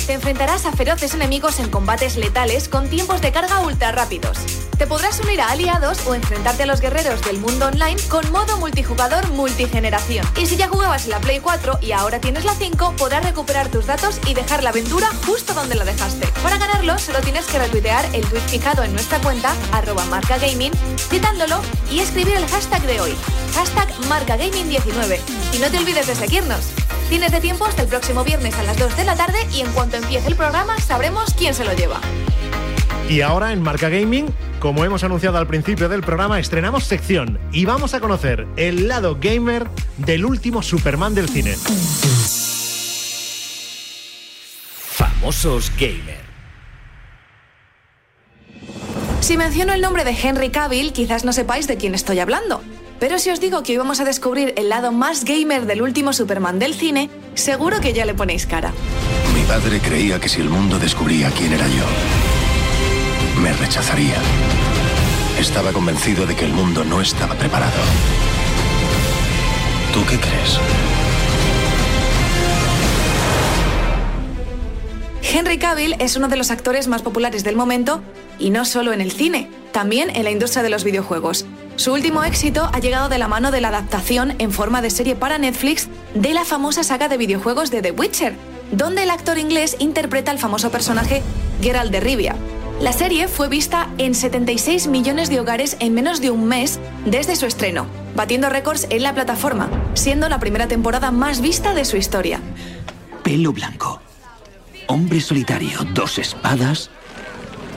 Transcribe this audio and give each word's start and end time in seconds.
Te 0.06 0.12
enfrentarás 0.12 0.66
a 0.66 0.72
feroces 0.72 1.14
enemigos 1.14 1.58
en 1.58 1.70
combates 1.70 2.18
letales 2.18 2.68
con 2.68 2.90
tiempos 2.90 3.22
de 3.22 3.32
carga 3.32 3.60
ultra 3.60 3.92
rápidos. 3.92 4.36
Te 4.76 4.86
podrás 4.86 5.18
unir 5.20 5.40
a 5.40 5.48
aliados 5.48 6.06
o 6.06 6.14
enfrentarte 6.14 6.64
a 6.64 6.66
los 6.66 6.82
guerreros 6.82 7.22
del 7.22 7.38
mundo 7.38 7.66
online 7.66 7.96
con 8.10 8.30
modo 8.30 8.58
multijugador 8.58 9.26
multigeneración. 9.30 10.26
Y 10.36 10.44
si 10.44 10.56
ya 10.56 10.68
jugabas 10.68 11.06
la 11.06 11.18
Play 11.18 11.40
4 11.40 11.78
y 11.80 11.92
ahora 11.92 12.20
tienes 12.20 12.44
la 12.44 12.52
5, 12.52 12.94
podrás 12.98 13.24
recuperar 13.24 13.68
tus 13.70 13.86
datos 13.86 14.20
y 14.26 14.34
dejar 14.34 14.62
la 14.62 14.70
aventura 14.70 15.08
justo 15.26 15.54
donde 15.54 15.76
la 15.76 15.86
dejaste. 15.86 16.28
Para 16.42 16.58
ganarlo, 16.58 16.98
solo 16.98 17.20
tienes 17.22 17.46
que 17.46 17.58
retuitear 17.58 18.04
el 18.14 18.24
tweet 18.26 18.42
fijado 18.42 18.84
en 18.84 18.92
nuestra 18.92 19.18
cuenta, 19.20 19.54
arroba 19.72 20.04
marcagaming, 20.04 20.72
citándolo 21.08 21.62
y 21.90 22.00
escribir 22.00 22.36
el 22.36 22.46
hashtag 22.46 22.65
de 22.70 23.00
hoy, 23.00 23.14
hashtag 23.54 23.88
marcagaming19. 24.08 25.18
Y 25.54 25.58
no 25.58 25.70
te 25.70 25.78
olvides 25.78 26.06
de 26.06 26.14
seguirnos. 26.14 26.72
Tienes 27.08 27.32
de 27.32 27.40
tiempo 27.40 27.64
hasta 27.64 27.82
el 27.82 27.88
próximo 27.88 28.24
viernes 28.24 28.54
a 28.58 28.62
las 28.64 28.76
2 28.78 28.96
de 28.96 29.04
la 29.04 29.16
tarde 29.16 29.38
y 29.52 29.60
en 29.60 29.72
cuanto 29.72 29.96
empiece 29.96 30.28
el 30.28 30.34
programa 30.34 30.78
sabremos 30.80 31.32
quién 31.34 31.54
se 31.54 31.64
lo 31.64 31.72
lleva. 31.72 32.00
Y 33.08 33.20
ahora 33.20 33.52
en 33.52 33.62
Marca 33.62 33.88
Gaming, 33.88 34.26
como 34.58 34.84
hemos 34.84 35.04
anunciado 35.04 35.38
al 35.38 35.46
principio 35.46 35.88
del 35.88 36.02
programa, 36.02 36.40
estrenamos 36.40 36.84
sección 36.84 37.38
y 37.52 37.64
vamos 37.64 37.94
a 37.94 38.00
conocer 38.00 38.46
el 38.56 38.88
lado 38.88 39.16
gamer 39.20 39.68
del 39.96 40.24
último 40.24 40.62
Superman 40.62 41.14
del 41.14 41.28
cine. 41.28 41.54
Famosos 44.90 45.72
gamer. 45.78 46.25
Si 49.26 49.36
menciono 49.36 49.72
el 49.72 49.80
nombre 49.80 50.04
de 50.04 50.12
Henry 50.12 50.50
Cavill, 50.50 50.92
quizás 50.92 51.24
no 51.24 51.32
sepáis 51.32 51.66
de 51.66 51.76
quién 51.76 51.96
estoy 51.96 52.20
hablando. 52.20 52.62
Pero 53.00 53.18
si 53.18 53.30
os 53.30 53.40
digo 53.40 53.64
que 53.64 53.72
hoy 53.72 53.78
vamos 53.78 53.98
a 53.98 54.04
descubrir 54.04 54.54
el 54.56 54.68
lado 54.68 54.92
más 54.92 55.24
gamer 55.24 55.66
del 55.66 55.82
último 55.82 56.12
Superman 56.12 56.60
del 56.60 56.74
cine, 56.74 57.10
seguro 57.34 57.80
que 57.80 57.92
ya 57.92 58.04
le 58.04 58.14
ponéis 58.14 58.46
cara. 58.46 58.72
Mi 59.34 59.42
padre 59.42 59.80
creía 59.80 60.20
que 60.20 60.28
si 60.28 60.40
el 60.40 60.48
mundo 60.48 60.78
descubría 60.78 61.28
quién 61.32 61.52
era 61.52 61.66
yo, 61.66 63.42
me 63.42 63.52
rechazaría. 63.52 64.14
Estaba 65.40 65.72
convencido 65.72 66.24
de 66.24 66.36
que 66.36 66.44
el 66.44 66.52
mundo 66.52 66.84
no 66.84 67.00
estaba 67.00 67.34
preparado. 67.34 67.82
¿Tú 69.92 70.04
qué 70.08 70.20
crees? 70.20 70.60
Henry 75.32 75.58
Cavill 75.58 75.96
es 75.98 76.16
uno 76.16 76.28
de 76.28 76.36
los 76.36 76.50
actores 76.50 76.86
más 76.86 77.02
populares 77.02 77.42
del 77.42 77.56
momento 77.56 78.00
y 78.38 78.50
no 78.50 78.64
solo 78.64 78.92
en 78.92 79.00
el 79.00 79.10
cine, 79.10 79.50
también 79.72 80.08
en 80.14 80.24
la 80.24 80.30
industria 80.30 80.62
de 80.62 80.70
los 80.70 80.84
videojuegos. 80.84 81.46
Su 81.74 81.92
último 81.92 82.22
éxito 82.22 82.70
ha 82.72 82.78
llegado 82.78 83.08
de 83.08 83.18
la 83.18 83.26
mano 83.28 83.50
de 83.50 83.60
la 83.60 83.68
adaptación 83.68 84.34
en 84.38 84.52
forma 84.52 84.82
de 84.82 84.90
serie 84.90 85.16
para 85.16 85.38
Netflix 85.38 85.88
de 86.14 86.32
la 86.32 86.44
famosa 86.44 86.84
saga 86.84 87.08
de 87.08 87.16
videojuegos 87.16 87.70
de 87.70 87.82
The 87.82 87.90
Witcher, 87.90 88.34
donde 88.70 89.02
el 89.02 89.10
actor 89.10 89.36
inglés 89.36 89.76
interpreta 89.80 90.30
al 90.30 90.38
famoso 90.38 90.70
personaje 90.70 91.22
Geralt 91.60 91.90
de 91.90 92.00
Rivia. 92.00 92.36
La 92.80 92.92
serie 92.92 93.26
fue 93.26 93.48
vista 93.48 93.88
en 93.98 94.14
76 94.14 94.86
millones 94.86 95.28
de 95.28 95.40
hogares 95.40 95.76
en 95.80 95.92
menos 95.92 96.20
de 96.20 96.30
un 96.30 96.46
mes 96.46 96.78
desde 97.04 97.36
su 97.36 97.46
estreno, 97.46 97.86
batiendo 98.14 98.48
récords 98.48 98.86
en 98.90 99.02
la 99.02 99.14
plataforma, 99.14 99.68
siendo 99.94 100.28
la 100.28 100.38
primera 100.38 100.68
temporada 100.68 101.10
más 101.10 101.40
vista 101.40 101.74
de 101.74 101.84
su 101.84 101.96
historia. 101.96 102.40
Pelo 103.22 103.52
blanco. 103.52 104.05
Hombre 104.88 105.20
solitario, 105.20 105.80
dos 105.92 106.18
espadas. 106.18 106.90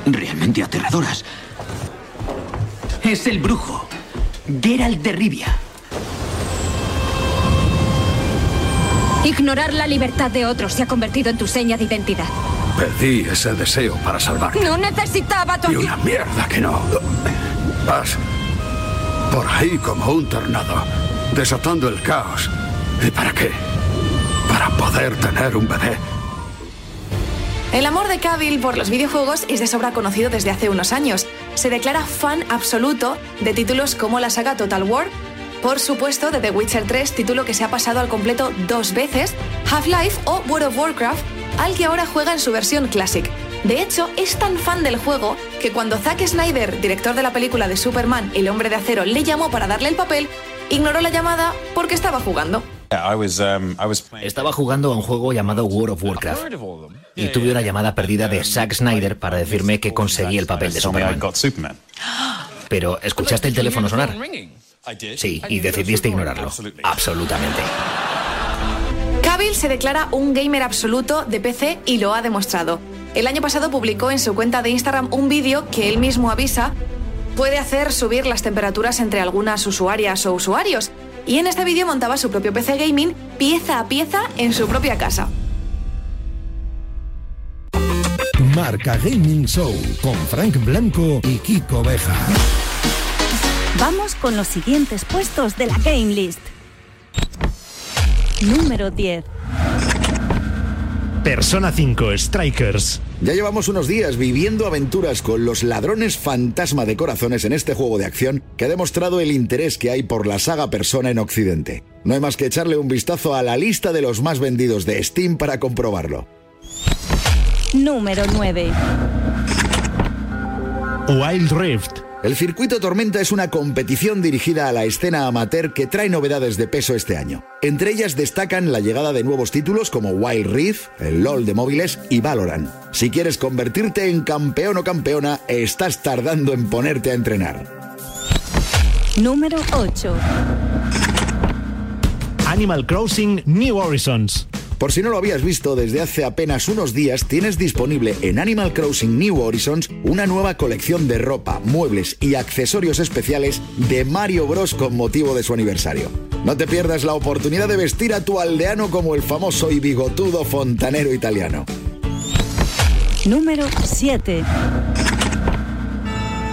Realmente 0.05 0.63
aterradoras. 0.63 1.25
Es 3.03 3.27
el 3.27 3.39
brujo. 3.39 3.87
Geralt 4.61 5.01
de 5.01 5.11
Rivia. 5.11 5.57
Ignorar 9.23 9.73
la 9.73 9.87
libertad 9.87 10.31
de 10.31 10.45
otros 10.45 10.73
se 10.73 10.83
ha 10.83 10.87
convertido 10.87 11.29
en 11.29 11.37
tu 11.37 11.47
seña 11.47 11.77
de 11.77 11.83
identidad. 11.83 12.25
Pedí 12.77 13.21
ese 13.21 13.53
deseo 13.53 13.95
para 13.97 14.19
salvarme. 14.19 14.61
No 14.61 14.77
necesitaba 14.77 15.59
tu 15.59 15.71
Y 15.71 15.75
una 15.75 15.97
mierda 15.97 16.47
que 16.47 16.61
no. 16.61 16.79
Vas 17.85 18.17
por 19.31 19.47
ahí 19.47 19.77
como 19.77 20.11
un 20.11 20.27
tornado, 20.27 20.83
desatando 21.35 21.89
el 21.89 22.01
caos. 22.01 22.49
¿Y 23.05 23.11
para 23.11 23.31
qué? 23.31 23.51
Para 24.47 24.69
poder 24.71 25.15
tener 25.17 25.55
un 25.55 25.67
bebé. 25.67 25.97
El 27.71 27.85
amor 27.85 28.07
de 28.07 28.17
Cavill 28.17 28.59
por 28.59 28.79
los 28.79 28.89
videojuegos 28.89 29.45
es 29.47 29.59
de 29.59 29.67
sobra 29.67 29.91
conocido 29.91 30.31
desde 30.31 30.49
hace 30.49 30.69
unos 30.69 30.91
años. 30.91 31.27
Se 31.53 31.69
declara 31.69 32.03
fan 32.03 32.43
absoluto 32.49 33.15
de 33.41 33.53
títulos 33.53 33.93
como 33.93 34.19
la 34.19 34.31
saga 34.31 34.57
Total 34.57 34.81
War, 34.81 35.05
por 35.61 35.79
supuesto 35.79 36.31
de 36.31 36.39
The 36.39 36.49
Witcher 36.49 36.85
3, 36.85 37.13
título 37.13 37.45
que 37.45 37.53
se 37.53 37.63
ha 37.63 37.69
pasado 37.69 37.99
al 37.99 38.07
completo 38.07 38.51
dos 38.67 38.93
veces, 38.93 39.35
Half-Life 39.69 40.19
o 40.25 40.41
World 40.47 40.69
of 40.69 40.77
Warcraft, 40.79 41.23
al 41.59 41.75
que 41.75 41.85
ahora 41.85 42.07
juega 42.07 42.33
en 42.33 42.39
su 42.39 42.51
versión 42.51 42.87
Classic. 42.87 43.29
De 43.63 43.83
hecho, 43.83 44.09
es 44.17 44.35
tan 44.37 44.57
fan 44.57 44.81
del 44.81 44.97
juego 44.97 45.37
que 45.61 45.71
cuando 45.71 45.97
Zack 45.97 46.25
Snyder, 46.25 46.81
director 46.81 47.13
de 47.13 47.21
la 47.21 47.33
película 47.33 47.67
de 47.67 47.77
Superman, 47.77 48.31
El 48.33 48.49
hombre 48.49 48.69
de 48.69 48.77
acero, 48.77 49.05
le 49.05 49.23
llamó 49.23 49.51
para 49.51 49.67
darle 49.67 49.89
el 49.89 49.95
papel, 49.95 50.27
ignoró 50.71 51.01
la 51.01 51.11
llamada 51.11 51.53
porque 51.75 51.93
estaba 51.93 52.19
jugando. 52.19 52.63
Estaba 54.21 54.51
jugando 54.51 54.91
a 54.91 54.95
un 54.95 55.01
juego 55.01 55.31
llamado 55.33 55.65
World 55.65 55.93
of 55.93 56.03
Warcraft 56.03 56.53
y 57.15 57.27
tuve 57.27 57.51
una 57.51 57.61
llamada 57.61 57.95
perdida 57.95 58.27
de 58.27 58.43
Zack 58.43 58.73
Snyder 58.73 59.17
para 59.17 59.37
decirme 59.37 59.79
que 59.79 59.93
conseguí 59.93 60.37
el 60.37 60.47
papel 60.47 60.73
de 60.73 60.81
Superman. 60.81 61.19
Pero, 62.67 63.01
¿escuchaste 63.01 63.47
el 63.47 63.53
teléfono 63.53 63.89
sonar? 63.89 64.15
Sí, 65.17 65.41
y 65.49 65.59
decidiste 65.59 66.07
ignorarlo. 66.07 66.51
Absolutamente. 66.83 67.61
Cavill 69.21 69.55
se 69.55 69.67
declara 69.67 70.07
un 70.11 70.33
gamer 70.33 70.63
absoluto 70.63 71.25
de 71.25 71.39
PC 71.39 71.79
y 71.85 71.97
lo 71.97 72.13
ha 72.13 72.21
demostrado. 72.21 72.79
El 73.15 73.27
año 73.27 73.41
pasado 73.41 73.69
publicó 73.69 74.11
en 74.11 74.19
su 74.19 74.35
cuenta 74.35 74.61
de 74.61 74.69
Instagram 74.69 75.09
un 75.11 75.29
vídeo 75.29 75.67
que 75.69 75.89
él 75.89 75.97
mismo 75.97 76.31
avisa 76.31 76.73
puede 77.35 77.57
hacer 77.57 77.91
subir 77.91 78.25
las 78.25 78.41
temperaturas 78.41 78.99
entre 78.99 79.19
algunas 79.19 79.65
usuarias 79.65 80.25
o 80.25 80.33
usuarios. 80.33 80.91
Y 81.25 81.37
en 81.37 81.47
este 81.47 81.63
vídeo 81.63 81.85
montaba 81.85 82.17
su 82.17 82.29
propio 82.29 82.53
PC 82.53 82.77
gaming 82.77 83.13
pieza 83.37 83.79
a 83.79 83.87
pieza 83.87 84.23
en 84.37 84.53
su 84.53 84.67
propia 84.67 84.97
casa. 84.97 85.29
Marca 88.55 88.97
Gaming 88.97 89.45
Show 89.45 89.73
con 90.01 90.15
Frank 90.27 90.55
Blanco 90.65 91.21
y 91.23 91.37
Kiko 91.37 91.83
Bejar. 91.83 92.27
Vamos 93.79 94.15
con 94.15 94.35
los 94.35 94.47
siguientes 94.47 95.05
puestos 95.05 95.55
de 95.55 95.67
la 95.67 95.77
Game 95.77 96.07
List. 96.07 96.39
Número 98.41 98.91
10. 98.91 99.23
Persona 101.23 101.71
5 101.71 102.17
Strikers. 102.17 103.01
Ya 103.21 103.33
llevamos 103.33 103.67
unos 103.67 103.87
días 103.87 104.17
viviendo 104.17 104.65
aventuras 104.65 105.21
con 105.21 105.43
los 105.45 105.63
ladrones 105.63 106.17
fantasma 106.17 106.85
de 106.85 106.95
corazones 106.95 107.43
en 107.45 107.53
este 107.53 107.73
juego 107.73 107.97
de 107.97 108.05
acción 108.05 108.41
que 108.57 108.65
ha 108.65 108.69
demostrado 108.69 109.19
el 109.19 109.31
interés 109.31 109.77
que 109.77 109.91
hay 109.91 110.03
por 110.03 110.25
la 110.25 110.39
saga 110.39 110.69
Persona 110.69 111.09
en 111.09 111.19
Occidente. 111.19 111.83
No 112.03 112.13
hay 112.13 112.19
más 112.19 112.37
que 112.37 112.45
echarle 112.45 112.77
un 112.77 112.87
vistazo 112.87 113.35
a 113.35 113.43
la 113.43 113.57
lista 113.57 113.91
de 113.91 114.01
los 114.01 114.21
más 114.21 114.39
vendidos 114.39 114.85
de 114.85 115.03
Steam 115.03 115.37
para 115.37 115.59
comprobarlo. 115.59 116.27
Número 117.73 118.23
9. 118.33 118.71
Wild 121.09 121.51
Rift. 121.51 122.08
El 122.21 122.35
circuito 122.35 122.81
Tormenta 122.81 123.21
es 123.21 123.31
una 123.31 123.49
competición 123.49 124.21
dirigida 124.21 124.67
a 124.67 124.73
la 124.73 124.83
escena 124.83 125.25
amateur 125.25 125.73
que 125.73 125.87
trae 125.87 126.09
novedades 126.09 126.57
de 126.57 126.67
peso 126.67 126.93
este 126.93 127.15
año. 127.15 127.45
Entre 127.61 127.91
ellas 127.91 128.17
destacan 128.17 128.73
la 128.73 128.81
llegada 128.81 129.13
de 129.13 129.23
nuevos 129.23 129.51
títulos 129.51 129.89
como 129.89 130.09
Wild 130.09 130.47
Rift, 130.47 130.89
el 130.99 131.23
LOL 131.23 131.45
de 131.45 131.53
móviles 131.53 131.97
y 132.09 132.19
Valorant. 132.19 132.69
Si 132.91 133.09
quieres 133.09 133.37
convertirte 133.37 134.09
en 134.09 134.21
campeón 134.21 134.75
o 134.75 134.83
campeona, 134.83 135.39
estás 135.47 136.03
tardando 136.03 136.51
en 136.51 136.69
ponerte 136.69 137.11
a 137.11 137.13
entrenar. 137.13 137.63
Número 139.15 139.57
8. 139.71 140.13
Animal 142.47 142.85
Crossing 142.85 143.43
New 143.45 143.77
Horizons. 143.77 144.45
Por 144.79 144.93
si 144.93 145.03
no 145.03 145.09
lo 145.09 145.17
habías 145.17 145.43
visto, 145.43 145.75
desde 145.75 145.99
hace 145.99 146.23
apenas 146.23 146.69
unos 146.69 146.93
días 146.93 147.25
tienes 147.25 147.57
disponible 147.57 148.15
en 148.21 148.39
Animal 148.39 148.71
Crossing 148.71 149.19
New 149.19 149.41
Horizons 149.41 149.89
una 150.05 150.25
nueva 150.25 150.55
colección 150.55 151.09
de 151.09 151.17
ropa, 151.17 151.59
muebles 151.65 152.15
y 152.21 152.35
accesorios 152.35 152.99
especiales 152.99 153.61
de 153.89 154.05
Mario 154.05 154.47
Bros 154.47 154.73
con 154.73 154.95
motivo 154.95 155.35
de 155.35 155.43
su 155.43 155.53
aniversario. 155.53 156.09
No 156.45 156.55
te 156.55 156.65
pierdas 156.65 157.03
la 157.03 157.13
oportunidad 157.13 157.67
de 157.67 157.75
vestir 157.75 158.13
a 158.13 158.23
tu 158.23 158.39
aldeano 158.39 158.89
como 158.89 159.15
el 159.15 159.21
famoso 159.21 159.69
y 159.69 159.81
bigotudo 159.81 160.45
fontanero 160.45 161.13
italiano. 161.13 161.65
Número 163.25 163.65
7. 163.83 164.45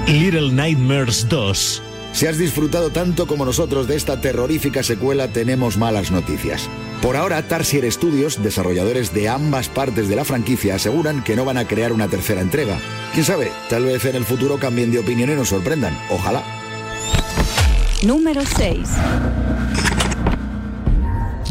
Little 0.09 0.51
Nightmares 0.51 1.29
2. 1.29 1.83
Si 2.17 2.27
has 2.27 2.39
disfrutado 2.39 2.89
tanto 2.89 3.27
como 3.27 3.45
nosotros 3.45 3.87
de 3.87 3.95
esta 3.95 4.23
terrorífica 4.23 4.83
secuela, 4.83 5.29
tenemos 5.29 5.77
malas 5.77 6.11
noticias. 6.11 6.67
Por 7.03 7.15
ahora, 7.15 7.47
Tarsier 7.47 7.93
Studios, 7.93 8.43
desarrolladores 8.43 9.13
de 9.13 9.29
ambas 9.29 9.69
partes 9.69 10.09
de 10.09 10.17
la 10.17 10.25
franquicia, 10.25 10.77
aseguran 10.77 11.23
que 11.23 11.37
no 11.37 11.45
van 11.45 11.59
a 11.59 11.69
crear 11.69 11.93
una 11.93 12.09
tercera 12.09 12.41
entrega. 12.41 12.79
Quién 13.13 13.27
sabe, 13.27 13.53
tal 13.69 13.85
vez 13.85 14.03
en 14.07 14.17
el 14.17 14.25
futuro 14.25 14.57
cambien 14.57 14.91
de 14.91 15.01
opinión 15.01 15.29
y 15.29 15.35
nos 15.35 15.51
sorprendan. 15.51 15.95
Ojalá. 16.09 16.43
Número 18.03 18.41
6. 18.47 18.89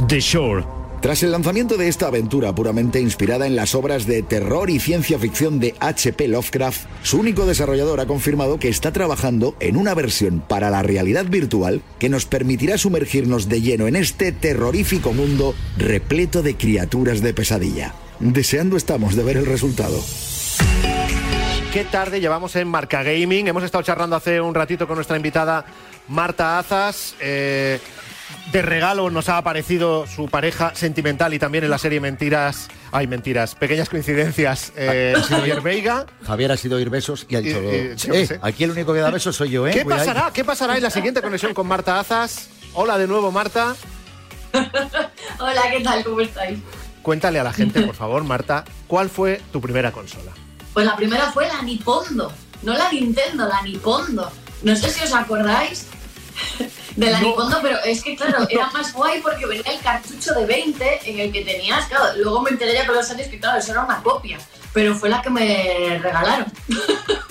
The 0.08 0.20
Shore. 0.20 0.75
Tras 1.06 1.22
el 1.22 1.32
lanzamiento 1.32 1.78
de 1.78 1.88
esta 1.88 2.08
aventura 2.08 2.56
puramente 2.56 3.00
inspirada 3.00 3.46
en 3.46 3.56
las 3.56 3.76
obras 3.76 4.08
de 4.08 4.24
terror 4.24 4.72
y 4.72 4.80
ciencia 4.80 5.20
ficción 5.20 5.60
de 5.60 5.76
H.P. 5.80 6.28
Lovecraft, 6.30 6.88
su 7.04 7.20
único 7.20 7.46
desarrollador 7.46 8.00
ha 8.00 8.08
confirmado 8.08 8.58
que 8.58 8.70
está 8.70 8.92
trabajando 8.92 9.56
en 9.60 9.78
una 9.78 9.94
versión 9.94 10.40
para 10.40 10.72
la 10.72 10.82
realidad 10.82 11.26
virtual 11.26 11.84
que 12.00 12.10
nos 12.10 12.26
permitirá 12.26 12.80
sumergirnos 12.80 13.48
de 13.50 13.62
lleno 13.62 13.86
en 13.86 13.98
este 13.98 14.32
terrorífico 14.32 15.14
mundo 15.14 15.54
repleto 15.78 16.42
de 16.42 16.58
criaturas 16.58 17.22
de 17.22 17.36
pesadilla. 17.36 17.94
Deseando 18.20 18.76
estamos 18.76 19.16
de 19.16 19.24
ver 19.24 19.38
el 19.38 19.46
resultado. 19.46 20.04
Qué 21.72 21.84
tarde 21.84 22.20
llevamos 22.20 22.56
en 22.56 22.68
Marca 22.68 23.04
Gaming. 23.04 23.48
Hemos 23.48 23.64
estado 23.64 23.84
charlando 23.84 24.16
hace 24.16 24.42
un 24.42 24.56
ratito 24.56 24.88
con 24.88 24.96
nuestra 24.96 25.18
invitada 25.18 25.68
Marta 26.08 26.58
Azas. 26.58 27.14
Eh, 27.20 27.80
de 28.52 28.62
regalo 28.62 29.10
nos 29.10 29.28
ha 29.30 29.38
aparecido 29.38 30.06
su 30.08 30.28
pareja 30.28 30.74
sentimental 30.76 31.34
y 31.34 31.40
también 31.40 31.64
en 31.64 31.70
la 31.70 31.78
serie 31.78 32.00
Mentiras. 32.00 32.68
Ay, 32.92 33.08
mentiras. 33.08 33.56
Pequeñas 33.56 33.90
coincidencias. 33.90 34.72
Eh, 34.78 35.14
Javier 35.28 35.62
Veiga. 35.62 36.06
Javier 36.26 36.52
ha 36.54 36.58
sido 36.58 36.80
ir 36.80 36.90
besos 36.90 37.26
y 37.28 37.36
ha 37.36 37.42
dicho. 37.42 37.62
Y- 37.62 37.66
y- 37.94 37.96
yo 37.98 38.14
"Eh, 38.14 38.40
aquí 38.42 38.64
el 38.64 38.72
único 38.72 38.94
que 38.94 39.00
da 39.00 39.10
besos 39.10 39.36
soy 39.36 39.50
yo, 39.50 39.68
¿eh? 39.68 39.72
¿Qué 39.72 39.84
Cuidado". 39.84 40.06
pasará? 40.06 40.32
¿Qué 40.32 40.44
pasará 40.46 40.78
en 40.78 40.84
la 40.84 40.90
siguiente 40.90 41.22
conexión 41.22 41.54
con 41.54 41.68
Marta 41.68 42.00
Azas? 42.00 42.48
Hola 42.74 42.98
de 42.98 43.08
nuevo, 43.08 43.32
Marta. 43.32 43.76
Hola, 45.40 45.62
¿qué 45.72 45.82
tal? 45.84 46.04
¿Cómo 46.06 46.22
estáis? 46.22 46.60
Cuéntale 47.02 47.40
a 47.40 47.44
la 47.44 47.52
gente, 47.54 47.82
por 47.82 47.96
favor, 47.96 48.24
Marta, 48.24 48.64
¿cuál 48.88 49.10
fue 49.10 49.42
tu 49.52 49.60
primera 49.60 49.92
consola? 49.92 50.32
Pues 50.74 50.86
la 50.86 50.96
primera 50.96 51.32
fue 51.32 51.48
la 51.48 51.62
Nipondo, 51.62 52.32
no 52.64 52.74
la 52.74 52.92
Nintendo, 52.92 53.48
la 53.48 53.62
Nipondo. 53.64 54.32
No 54.64 54.76
sé 54.76 54.90
si 54.90 55.04
os 55.04 55.14
acordáis 55.14 55.88
de 56.96 57.12
la 57.12 57.20
Nipondo, 57.20 57.60
pero 57.62 57.78
es 57.84 58.04
que 58.04 58.16
claro, 58.16 58.48
era 58.50 58.70
más 58.72 58.94
guay 58.94 59.22
porque 59.22 59.46
venía 59.46 59.72
el 59.72 59.80
cartucho 59.80 60.34
de 60.34 60.46
20 60.46 61.10
en 61.10 61.20
el 61.20 61.32
que 61.32 61.44
tenías, 61.44 61.86
claro, 61.88 62.06
luego 62.18 62.42
me 62.42 62.52
enteré 62.52 62.74
ya 62.74 62.86
con 62.86 62.96
los 62.96 63.10
años 63.10 63.28
que 63.28 63.40
claro, 63.40 63.60
eso 63.60 63.72
era 63.72 63.84
una 63.84 64.02
copia, 64.02 64.38
pero 64.74 64.96
fue 64.96 65.10
la 65.10 65.22
que 65.22 65.30
me 65.30 66.00
regalaron. 66.02 66.48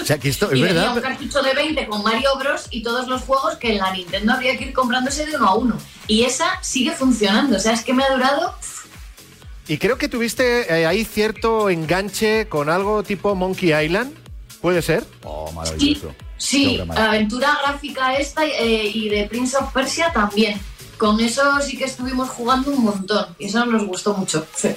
O 0.04 0.06
sea, 0.06 0.18
que 0.18 0.28
esto 0.28 0.50
es 0.50 0.58
y 0.58 0.62
venía 0.62 0.82
verdad. 0.82 0.96
un 0.96 1.02
cartucho 1.02 1.40
de 1.40 1.54
20 1.54 1.86
con 1.86 2.02
Mario 2.02 2.36
Bros 2.38 2.66
y 2.68 2.82
todos 2.82 3.08
los 3.08 3.22
juegos 3.22 3.56
que 3.56 3.72
en 3.72 3.78
la 3.78 3.90
Nintendo 3.90 4.34
había 4.34 4.54
que 4.58 4.64
ir 4.64 4.74
comprándose 4.74 5.24
de 5.24 5.34
uno 5.34 5.48
a 5.48 5.54
uno. 5.54 5.78
Y 6.06 6.24
esa 6.24 6.62
sigue 6.62 6.92
funcionando, 6.92 7.56
o 7.56 7.58
sea, 7.58 7.72
es 7.72 7.82
que 7.82 7.94
me 7.94 8.04
ha 8.04 8.12
durado 8.12 8.54
Y 9.66 9.78
creo 9.78 9.96
que 9.96 10.08
tuviste 10.10 10.70
eh, 10.78 10.84
ahí 10.84 11.06
cierto 11.06 11.70
enganche 11.70 12.48
con 12.50 12.68
algo 12.68 13.02
tipo 13.02 13.34
Monkey 13.34 13.72
Island. 13.72 14.14
¿Puede 14.64 14.80
ser? 14.80 15.04
Oh, 15.24 15.46
Sí, 15.48 15.54
maravilloso. 15.54 16.14
sí, 16.38 16.78
maestra. 16.86 17.08
aventura 17.10 17.58
gráfica 17.62 18.14
esta 18.14 18.46
eh, 18.46 18.90
y 18.94 19.10
de 19.10 19.26
Prince 19.26 19.58
of 19.58 19.70
Persia 19.74 20.10
también. 20.10 20.58
Con 20.96 21.20
eso 21.20 21.42
sí 21.60 21.76
que 21.76 21.84
estuvimos 21.84 22.30
jugando 22.30 22.70
un 22.70 22.82
montón 22.82 23.26
y 23.38 23.44
eso 23.44 23.66
nos 23.66 23.84
gustó 23.84 24.14
mucho. 24.14 24.46
Sí. 24.56 24.74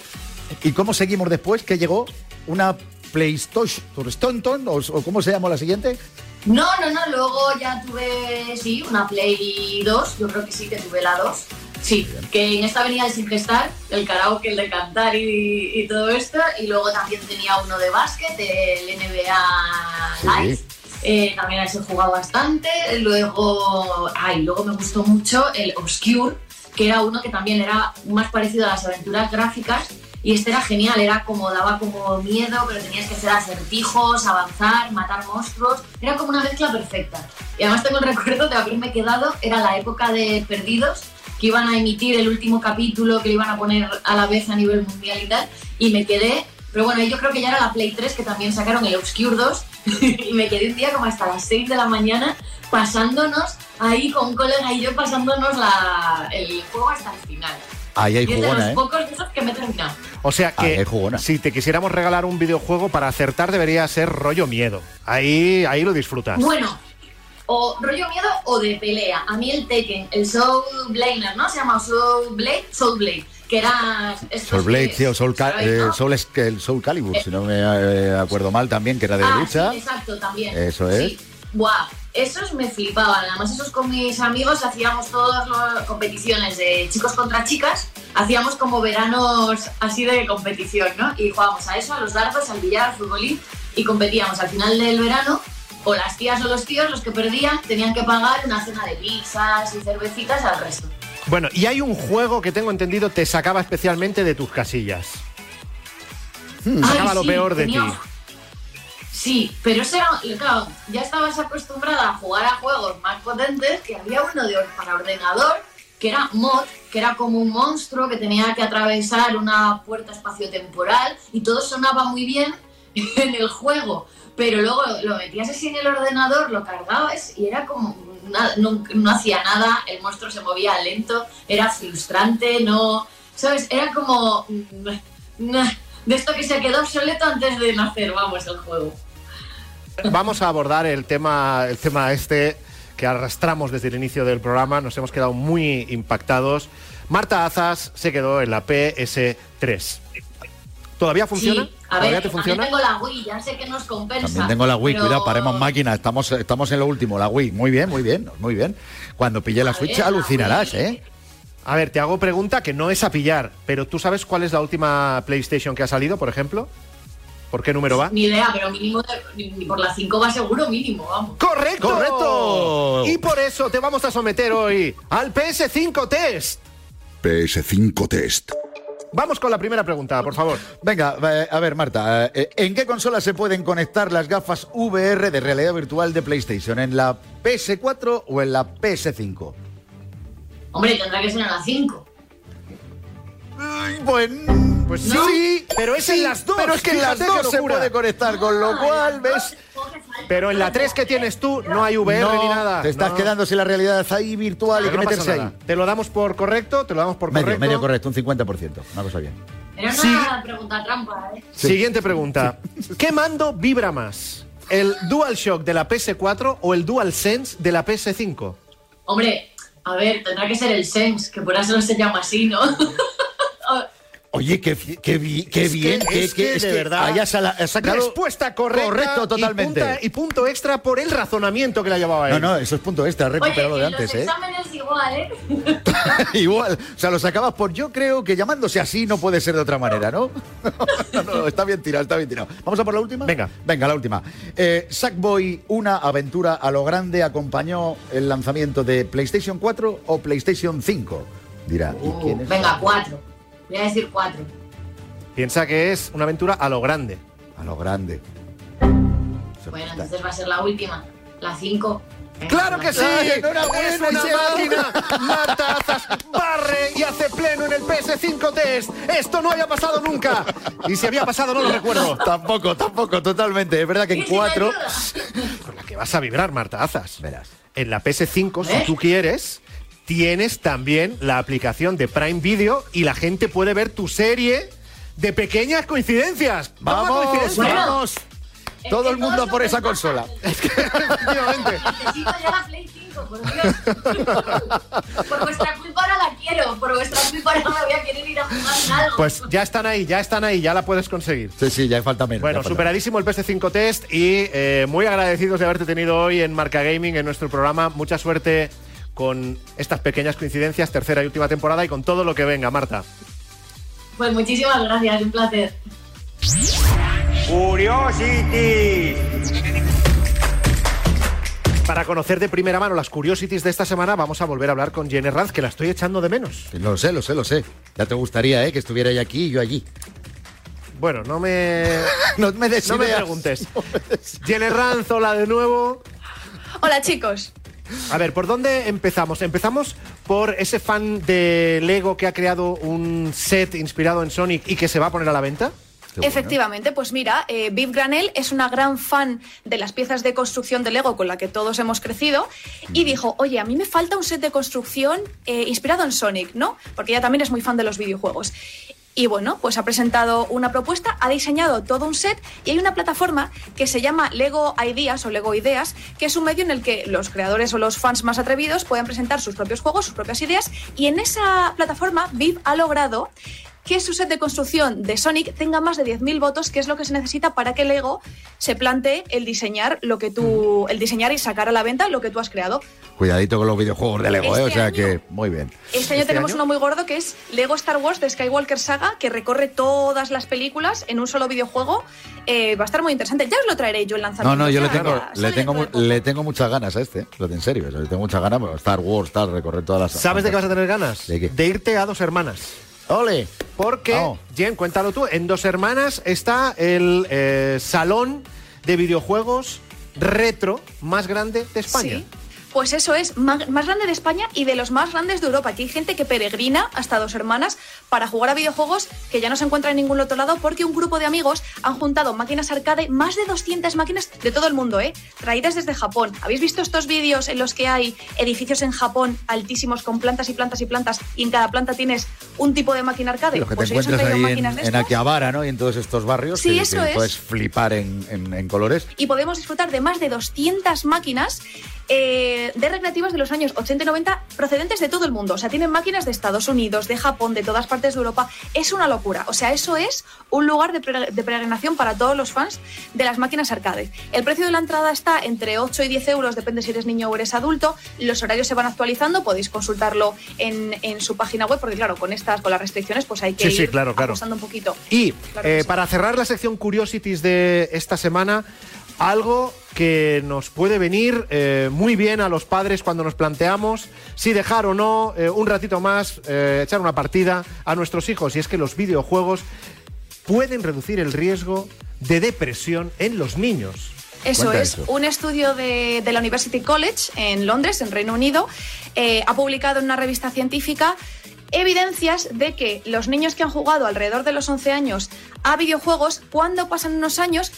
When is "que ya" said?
47.32-47.50, 419.32-419.50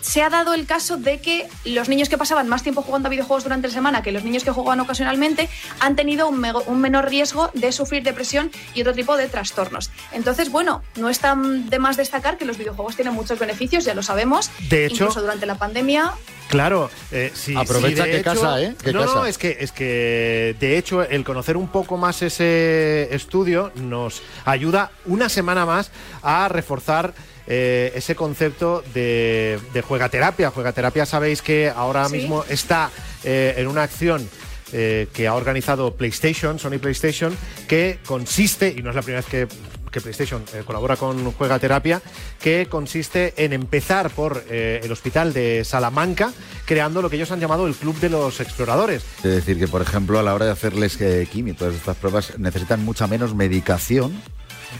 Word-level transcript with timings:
se 0.00 0.22
ha 0.22 0.30
dado 0.30 0.54
el 0.54 0.66
caso 0.66 0.96
de 0.96 1.20
que 1.20 1.48
los 1.64 1.88
niños 1.88 2.08
que 2.08 2.18
pasaban 2.18 2.48
más 2.48 2.62
tiempo 2.62 2.82
jugando 2.82 3.08
a 3.08 3.10
videojuegos 3.10 3.44
durante 3.44 3.68
la 3.68 3.74
semana 3.74 4.02
que 4.02 4.12
los 4.12 4.24
niños 4.24 4.44
que 4.44 4.50
jugaban 4.50 4.80
ocasionalmente 4.80 5.48
han 5.80 5.96
tenido 5.96 6.28
un, 6.28 6.80
menor 6.80 7.08
riesgo 7.08 7.50
de 7.54 7.72
sufrir 7.72 8.02
depresión 8.02 8.50
y 8.74 8.82
otro 8.82 8.94
tipo 8.94 9.16
de 9.16 9.28
trastornos. 9.28 9.90
Entonces, 10.12 10.50
bueno, 10.50 10.82
no 10.96 11.08
está 11.08 11.36
de 11.36 11.78
más 11.78 11.96
destacar 11.96 12.38
que 12.38 12.44
los 12.44 12.58
videojuegos 12.58 12.96
tienen 12.96 13.14
muchos 13.14 13.38
beneficios, 13.38 13.84
ya 13.84 13.94
lo 13.94 14.02
sabemos. 14.02 14.50
De 14.68 14.86
hecho- 14.86 15.04
incluso 15.04 15.20
durante 15.20 15.46
la 15.46 15.56
pandemia 15.56 16.12
Claro, 16.48 16.90
eh, 17.12 17.30
sí, 17.34 17.54
Aprovecha 17.54 18.04
sí, 18.04 18.10
que 18.10 18.22
casa, 18.22 18.60
¿eh? 18.60 18.74
Que 18.82 18.92
no, 18.92 19.04
no, 19.04 19.06
casa. 19.14 19.28
es 19.28 19.36
que, 19.36 19.58
es 19.60 19.70
que 19.70 20.56
de 20.58 20.78
hecho 20.78 21.02
el 21.02 21.22
conocer 21.22 21.58
un 21.58 21.68
poco 21.68 21.98
más 21.98 22.22
ese 22.22 23.14
estudio 23.14 23.70
nos 23.74 24.22
ayuda 24.46 24.90
una 25.04 25.28
semana 25.28 25.66
más 25.66 25.90
a 26.22 26.48
reforzar 26.48 27.12
eh, 27.48 27.92
ese 27.94 28.14
concepto 28.14 28.82
de, 28.94 29.58
de 29.72 29.82
juegaterapia. 29.82 30.50
Juegaterapia 30.50 31.06
sabéis 31.06 31.42
que 31.42 31.68
ahora 31.74 32.06
Sí. 32.08 32.16
mismo 32.18 32.44
está 32.48 32.90
eh, 33.24 33.54
en 33.56 33.66
una 33.66 33.82
acción 33.82 34.28
eh, 34.72 35.08
que 35.14 35.26
ha 35.26 35.34
organizado 35.34 35.94
PlayStation, 35.94 36.58
Sony 36.58 36.78
PlayStation, 36.78 37.34
que 37.66 37.98
consiste, 38.06 38.74
y 38.76 38.82
no 38.82 38.90
es 38.90 38.96
la 38.96 39.02
primera 39.02 39.22
vez 39.22 39.30
que, 39.30 39.48
que 39.90 40.02
PlayStation 40.02 40.42
eh, 40.52 40.62
colabora 40.66 40.96
con 40.96 41.32
Juega 41.32 41.58
Terapia, 41.58 42.02
que 42.38 42.66
consiste 42.68 43.32
en 43.42 43.54
empezar 43.54 44.10
por 44.10 44.44
eh, 44.50 44.80
el 44.84 44.92
hospital 44.92 45.32
de 45.32 45.64
Salamanca, 45.64 46.34
creando 46.66 47.00
lo 47.00 47.08
que 47.08 47.16
ellos 47.16 47.30
han 47.32 47.40
llamado 47.40 47.66
el 47.66 47.74
Club 47.74 47.98
de 47.98 48.10
los 48.10 48.40
Exploradores. 48.40 49.02
Es 49.18 49.22
decir, 49.36 49.58
que 49.58 49.66
por 49.68 49.80
ejemplo 49.80 50.18
a 50.18 50.22
la 50.22 50.34
hora 50.34 50.44
de 50.44 50.52
hacerles 50.52 51.00
eh, 51.00 51.26
quimio, 51.32 51.54
todas 51.54 51.74
estas 51.74 51.96
pruebas 51.96 52.38
necesitan 52.38 52.84
mucha 52.84 53.06
menos 53.06 53.34
medicación 53.34 54.20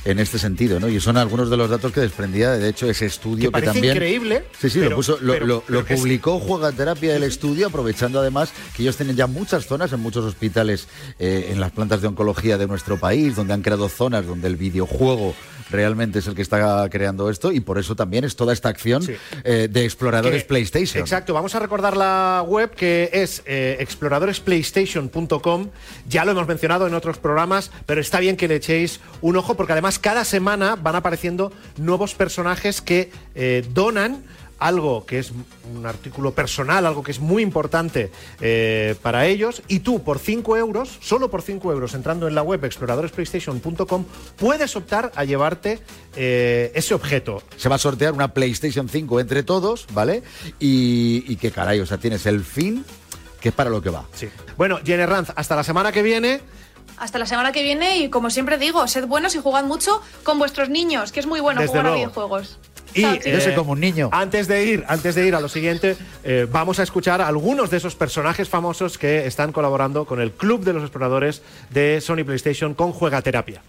en 0.04 0.18
este 0.18 0.38
sentido, 0.38 0.78
¿no? 0.80 0.88
Y 0.88 1.00
son 1.00 1.16
algunos 1.16 1.50
de 1.50 1.56
los 1.56 1.70
datos 1.70 1.92
que 1.92 2.00
desprendía, 2.00 2.50
de 2.52 2.68
hecho, 2.68 2.88
ese 2.88 3.06
estudio 3.06 3.50
Que 3.52 3.62
también... 3.62 3.94
increíble, 3.96 4.44
Sí, 4.60 4.70
sí, 4.70 4.78
pero- 4.78 4.90
lo, 4.90 4.96
puso, 4.96 5.18
lo, 5.20 5.32
pero- 5.32 5.46
lo- 5.46 5.60
pero 5.66 5.80
lo 5.80 5.84
que 5.86 5.94
es- 5.94 6.00
publicó 6.00 6.38
Juega 6.40 6.72
Terapia 6.72 7.16
el 7.16 7.22
estudio, 7.22 7.66
aprovechando 7.68 8.20
además 8.20 8.52
que 8.76 8.82
ellos 8.82 8.96
tienen 8.96 9.16
ya 9.16 9.26
muchas 9.26 9.66
zonas 9.66 9.92
en 9.92 10.00
muchos 10.00 10.24
hospitales, 10.24 10.88
eh, 11.18 11.48
en 11.52 11.60
las 11.60 11.72
plantas 11.72 12.00
de 12.02 12.08
oncología 12.08 12.58
de 12.58 12.66
nuestro 12.66 12.98
país, 12.98 13.36
donde 13.36 13.54
han 13.54 13.62
creado 13.62 13.88
zonas 13.88 14.26
donde 14.26 14.48
el 14.48 14.56
videojuego 14.56 15.34
realmente 15.70 16.18
es 16.20 16.26
el 16.26 16.34
que 16.34 16.42
está 16.42 16.88
creando 16.90 17.30
esto 17.30 17.52
y 17.52 17.60
por 17.60 17.78
eso 17.78 17.94
también 17.96 18.24
es 18.24 18.36
toda 18.36 18.52
esta 18.52 18.68
acción 18.68 19.02
Sí. 19.02 19.14
eh, 19.44 19.68
de 19.70 19.84
exploradores 19.84 20.42
Que- 20.42 20.48
PlayStation. 20.48 21.00
Exacto, 21.00 21.34
vamos 21.34 21.54
a 21.54 21.58
recordar 21.58 21.96
la 21.96 22.44
web 22.46 22.70
que 22.70 23.10
es 23.12 23.42
eh, 23.46 23.76
exploradoresplaystation.com. 23.80 25.68
Ya 26.08 26.24
lo 26.24 26.32
hemos 26.32 26.46
mencionado 26.48 26.86
en 26.86 26.94
otros 26.94 27.18
programas, 27.18 27.70
pero 27.86 28.00
está 28.00 28.20
bien 28.20 28.36
que 28.36 28.48
le 28.48 28.56
echéis 28.56 29.00
un 29.20 29.36
ojo 29.36 29.54
porque 29.56 29.72
además 29.72 29.98
cada 29.98 30.24
semana 30.24 30.76
van 30.76 30.96
apareciendo 30.96 31.52
nuevos 31.76 32.14
personajes 32.14 32.80
que 32.80 33.10
eh, 33.34 33.64
donan 33.72 34.24
algo 34.58 35.06
que 35.06 35.18
es 35.18 35.32
un 35.74 35.86
artículo 35.86 36.32
personal, 36.32 36.86
algo 36.86 37.02
que 37.02 37.12
es 37.12 37.20
muy 37.20 37.42
importante 37.42 38.10
eh, 38.40 38.94
para 39.02 39.26
ellos, 39.26 39.62
y 39.68 39.80
tú 39.80 40.02
por 40.02 40.18
5 40.18 40.56
euros, 40.56 40.98
solo 41.00 41.30
por 41.30 41.42
5 41.42 41.72
euros, 41.72 41.94
entrando 41.94 42.28
en 42.28 42.34
la 42.34 42.42
web 42.42 42.64
exploradoresplaystation.com, 42.64 44.04
puedes 44.36 44.76
optar 44.76 45.12
a 45.14 45.24
llevarte 45.24 45.80
eh, 46.16 46.72
ese 46.74 46.94
objeto. 46.94 47.42
Se 47.56 47.68
va 47.68 47.76
a 47.76 47.78
sortear 47.78 48.12
una 48.12 48.34
PlayStation 48.34 48.88
5 48.88 49.20
entre 49.20 49.42
todos, 49.42 49.86
¿vale? 49.92 50.22
Y, 50.58 51.24
y 51.26 51.36
que 51.36 51.50
caray, 51.50 51.80
o 51.80 51.86
sea, 51.86 51.98
tienes 51.98 52.26
el 52.26 52.44
fin 52.44 52.84
que 53.40 53.50
es 53.50 53.54
para 53.54 53.70
lo 53.70 53.80
que 53.80 53.90
va. 53.90 54.04
Sí. 54.14 54.28
Bueno, 54.56 54.78
Jenny 54.84 55.06
Ranz, 55.06 55.30
hasta 55.36 55.56
la 55.56 55.62
semana 55.64 55.92
que 55.92 56.02
viene. 56.02 56.40
hasta 56.98 57.18
la 57.18 57.26
semana 57.26 57.52
que 57.52 57.62
viene 57.62 57.98
y 57.98 58.10
como 58.10 58.30
siempre 58.30 58.58
digo, 58.58 58.86
sed 58.88 59.06
buenos 59.06 59.34
y 59.36 59.38
jugad 59.38 59.64
mucho 59.64 60.02
con 60.24 60.38
vuestros 60.38 60.68
niños, 60.68 61.12
que 61.12 61.20
es 61.20 61.26
muy 61.26 61.40
bueno 61.40 61.60
Desde 61.60 61.70
jugar 61.70 61.86
a 61.86 61.94
videojuegos. 61.94 62.58
Y 62.94 63.02
Chao, 63.02 63.16
chicos. 63.16 63.46
eh, 63.46 63.58
un 63.58 63.80
niño. 63.80 64.08
Antes 64.12 64.48
de 64.48 64.64
ir, 64.64 64.84
antes 64.88 65.14
de 65.14 65.26
ir 65.26 65.34
a 65.34 65.40
lo 65.40 65.48
siguiente, 65.48 65.96
eh, 66.24 66.46
vamos 66.50 66.78
a 66.80 66.82
escuchar 66.82 67.20
a 67.20 67.28
algunos 67.28 67.70
de 67.70 67.76
esos 67.76 67.94
personajes 67.94 68.48
famosos 68.48 68.98
que 68.98 69.26
están 69.26 69.52
colaborando 69.52 70.04
con 70.04 70.20
el 70.20 70.32
Club 70.32 70.64
de 70.64 70.72
los 70.72 70.82
Exploradores 70.82 71.42
de 71.70 72.00
Sony 72.00 72.24
PlayStation 72.24 72.74
con 72.74 72.92
Juega 72.92 73.22
Terapia. 73.22 73.62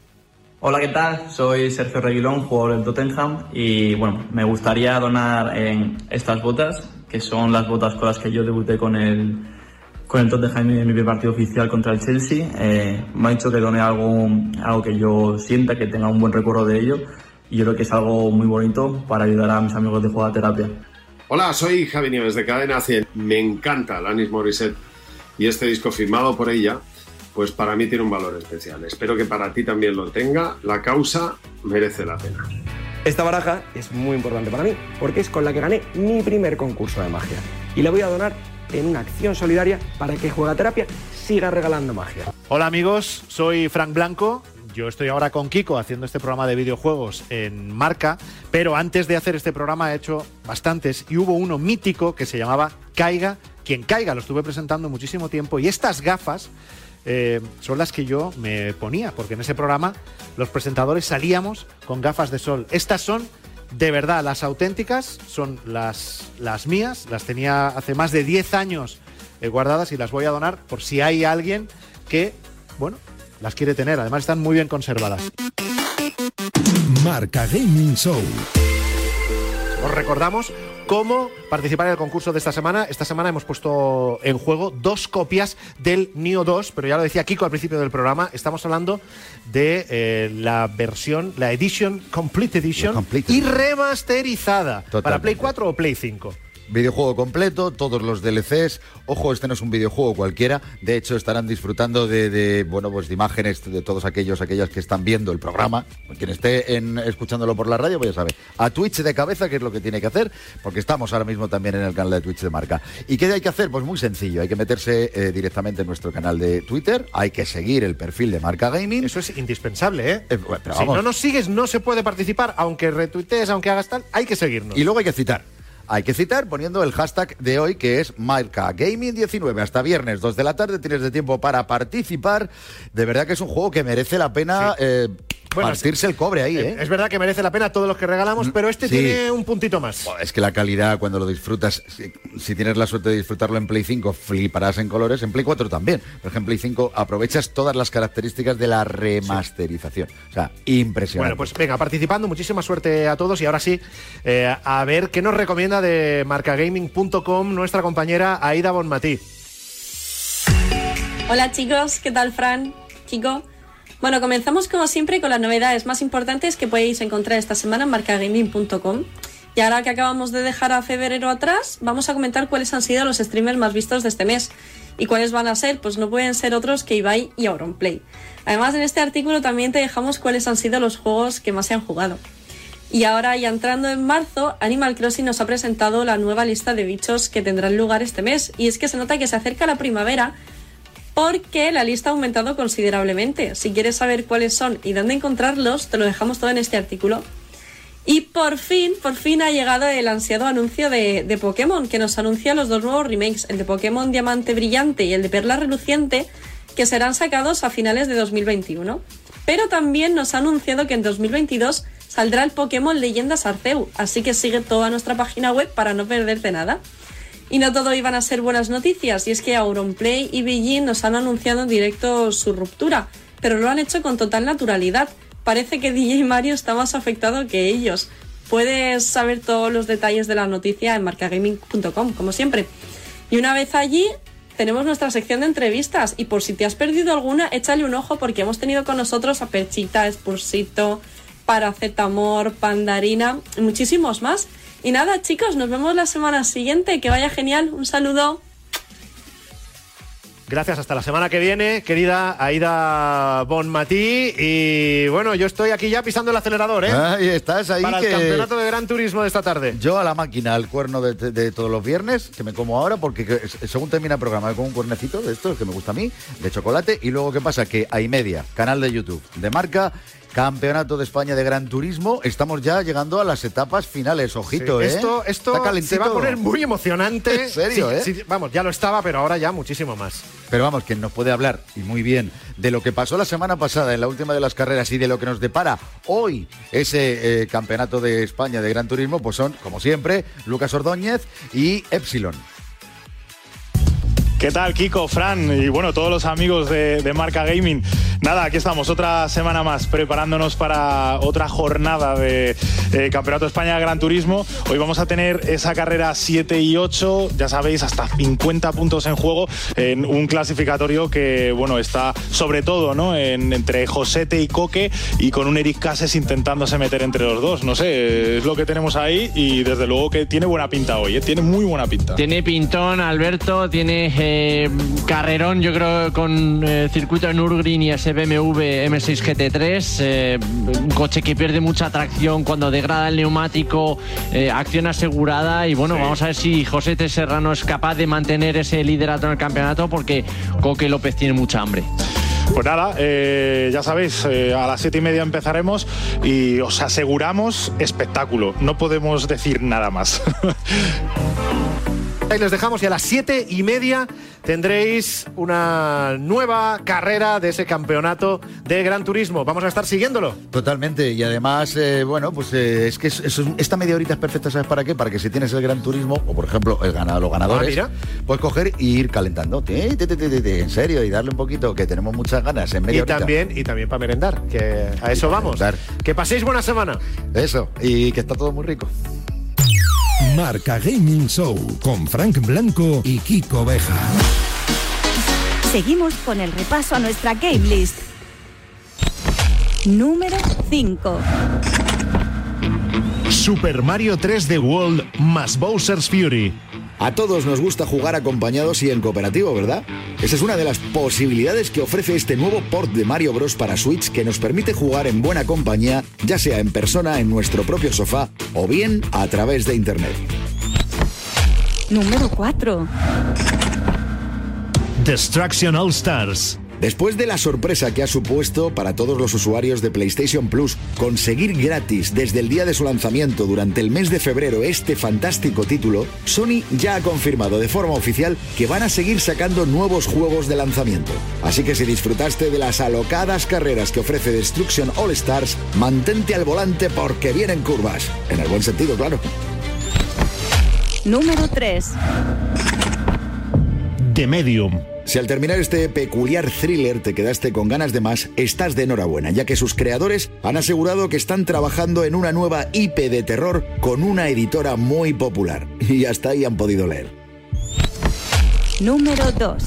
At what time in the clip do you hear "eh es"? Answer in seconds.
136.57-136.89, 362.53-362.99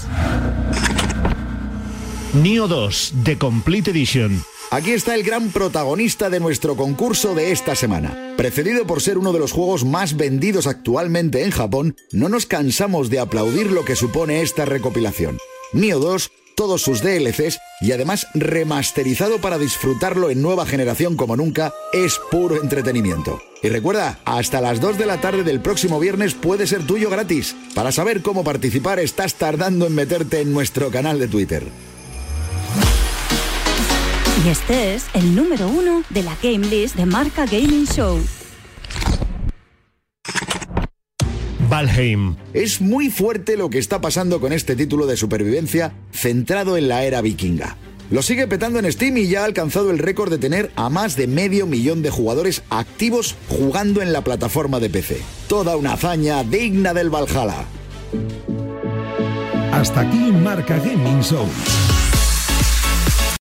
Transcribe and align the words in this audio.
Neo 2.34 2.68
2, 2.68 3.14
The 3.24 3.36
Complete 3.36 3.90
Edition. 3.90 4.44
Aquí 4.72 4.92
está 4.92 5.14
el 5.14 5.22
gran 5.22 5.50
protagonista 5.50 6.30
de 6.30 6.40
nuestro 6.40 6.76
concurso 6.76 7.34
de 7.34 7.52
esta 7.52 7.74
semana. 7.74 8.32
Precedido 8.38 8.86
por 8.86 9.02
ser 9.02 9.18
uno 9.18 9.34
de 9.34 9.38
los 9.38 9.52
juegos 9.52 9.84
más 9.84 10.16
vendidos 10.16 10.66
actualmente 10.66 11.44
en 11.44 11.50
Japón, 11.50 11.94
no 12.10 12.30
nos 12.30 12.46
cansamos 12.46 13.10
de 13.10 13.20
aplaudir 13.20 13.70
lo 13.70 13.84
que 13.84 13.96
supone 13.96 14.40
esta 14.40 14.64
recopilación. 14.64 15.36
Neo 15.74 15.98
2, 15.98 16.30
todos 16.56 16.80
sus 16.80 17.02
DLCs 17.02 17.58
y 17.82 17.92
además 17.92 18.26
remasterizado 18.32 19.42
para 19.42 19.58
disfrutarlo 19.58 20.30
en 20.30 20.40
nueva 20.40 20.64
generación 20.64 21.18
como 21.18 21.36
nunca, 21.36 21.74
es 21.92 22.18
puro 22.30 22.62
entretenimiento. 22.62 23.42
Y 23.62 23.68
recuerda, 23.68 24.20
hasta 24.24 24.62
las 24.62 24.80
2 24.80 24.96
de 24.96 25.04
la 25.04 25.20
tarde 25.20 25.44
del 25.44 25.60
próximo 25.60 26.00
viernes 26.00 26.32
puede 26.32 26.66
ser 26.66 26.86
tuyo 26.86 27.10
gratis. 27.10 27.54
Para 27.74 27.92
saber 27.92 28.22
cómo 28.22 28.42
participar 28.42 29.00
estás 29.00 29.34
tardando 29.34 29.86
en 29.86 29.94
meterte 29.94 30.40
en 30.40 30.50
nuestro 30.50 30.90
canal 30.90 31.18
de 31.18 31.28
Twitter. 31.28 31.91
Y 34.44 34.48
este 34.48 34.94
es 34.94 35.06
el 35.14 35.36
número 35.36 35.68
uno 35.68 36.02
de 36.10 36.22
la 36.22 36.36
Game 36.42 36.66
List 36.66 36.96
de 36.96 37.06
Marca 37.06 37.44
Gaming 37.44 37.86
Show. 37.86 38.18
Valheim. 41.68 42.36
Es 42.52 42.80
muy 42.80 43.08
fuerte 43.08 43.56
lo 43.56 43.70
que 43.70 43.78
está 43.78 44.00
pasando 44.00 44.40
con 44.40 44.52
este 44.52 44.74
título 44.74 45.06
de 45.06 45.16
supervivencia 45.16 45.92
centrado 46.12 46.76
en 46.76 46.88
la 46.88 47.04
era 47.04 47.20
vikinga. 47.20 47.76
Lo 48.10 48.20
sigue 48.20 48.46
petando 48.46 48.78
en 48.78 48.90
Steam 48.90 49.16
y 49.16 49.28
ya 49.28 49.42
ha 49.42 49.44
alcanzado 49.44 49.90
el 49.90 49.98
récord 49.98 50.30
de 50.30 50.38
tener 50.38 50.70
a 50.76 50.90
más 50.90 51.16
de 51.16 51.26
medio 51.26 51.66
millón 51.66 52.02
de 52.02 52.10
jugadores 52.10 52.62
activos 52.68 53.36
jugando 53.48 54.02
en 54.02 54.12
la 54.12 54.22
plataforma 54.22 54.80
de 54.80 54.90
PC. 54.90 55.22
Toda 55.48 55.76
una 55.76 55.94
hazaña 55.94 56.42
digna 56.42 56.92
del 56.92 57.10
Valhalla. 57.10 57.64
Hasta 59.72 60.00
aquí 60.00 60.32
Marca 60.32 60.76
Gaming 60.78 61.22
Show. 61.22 61.46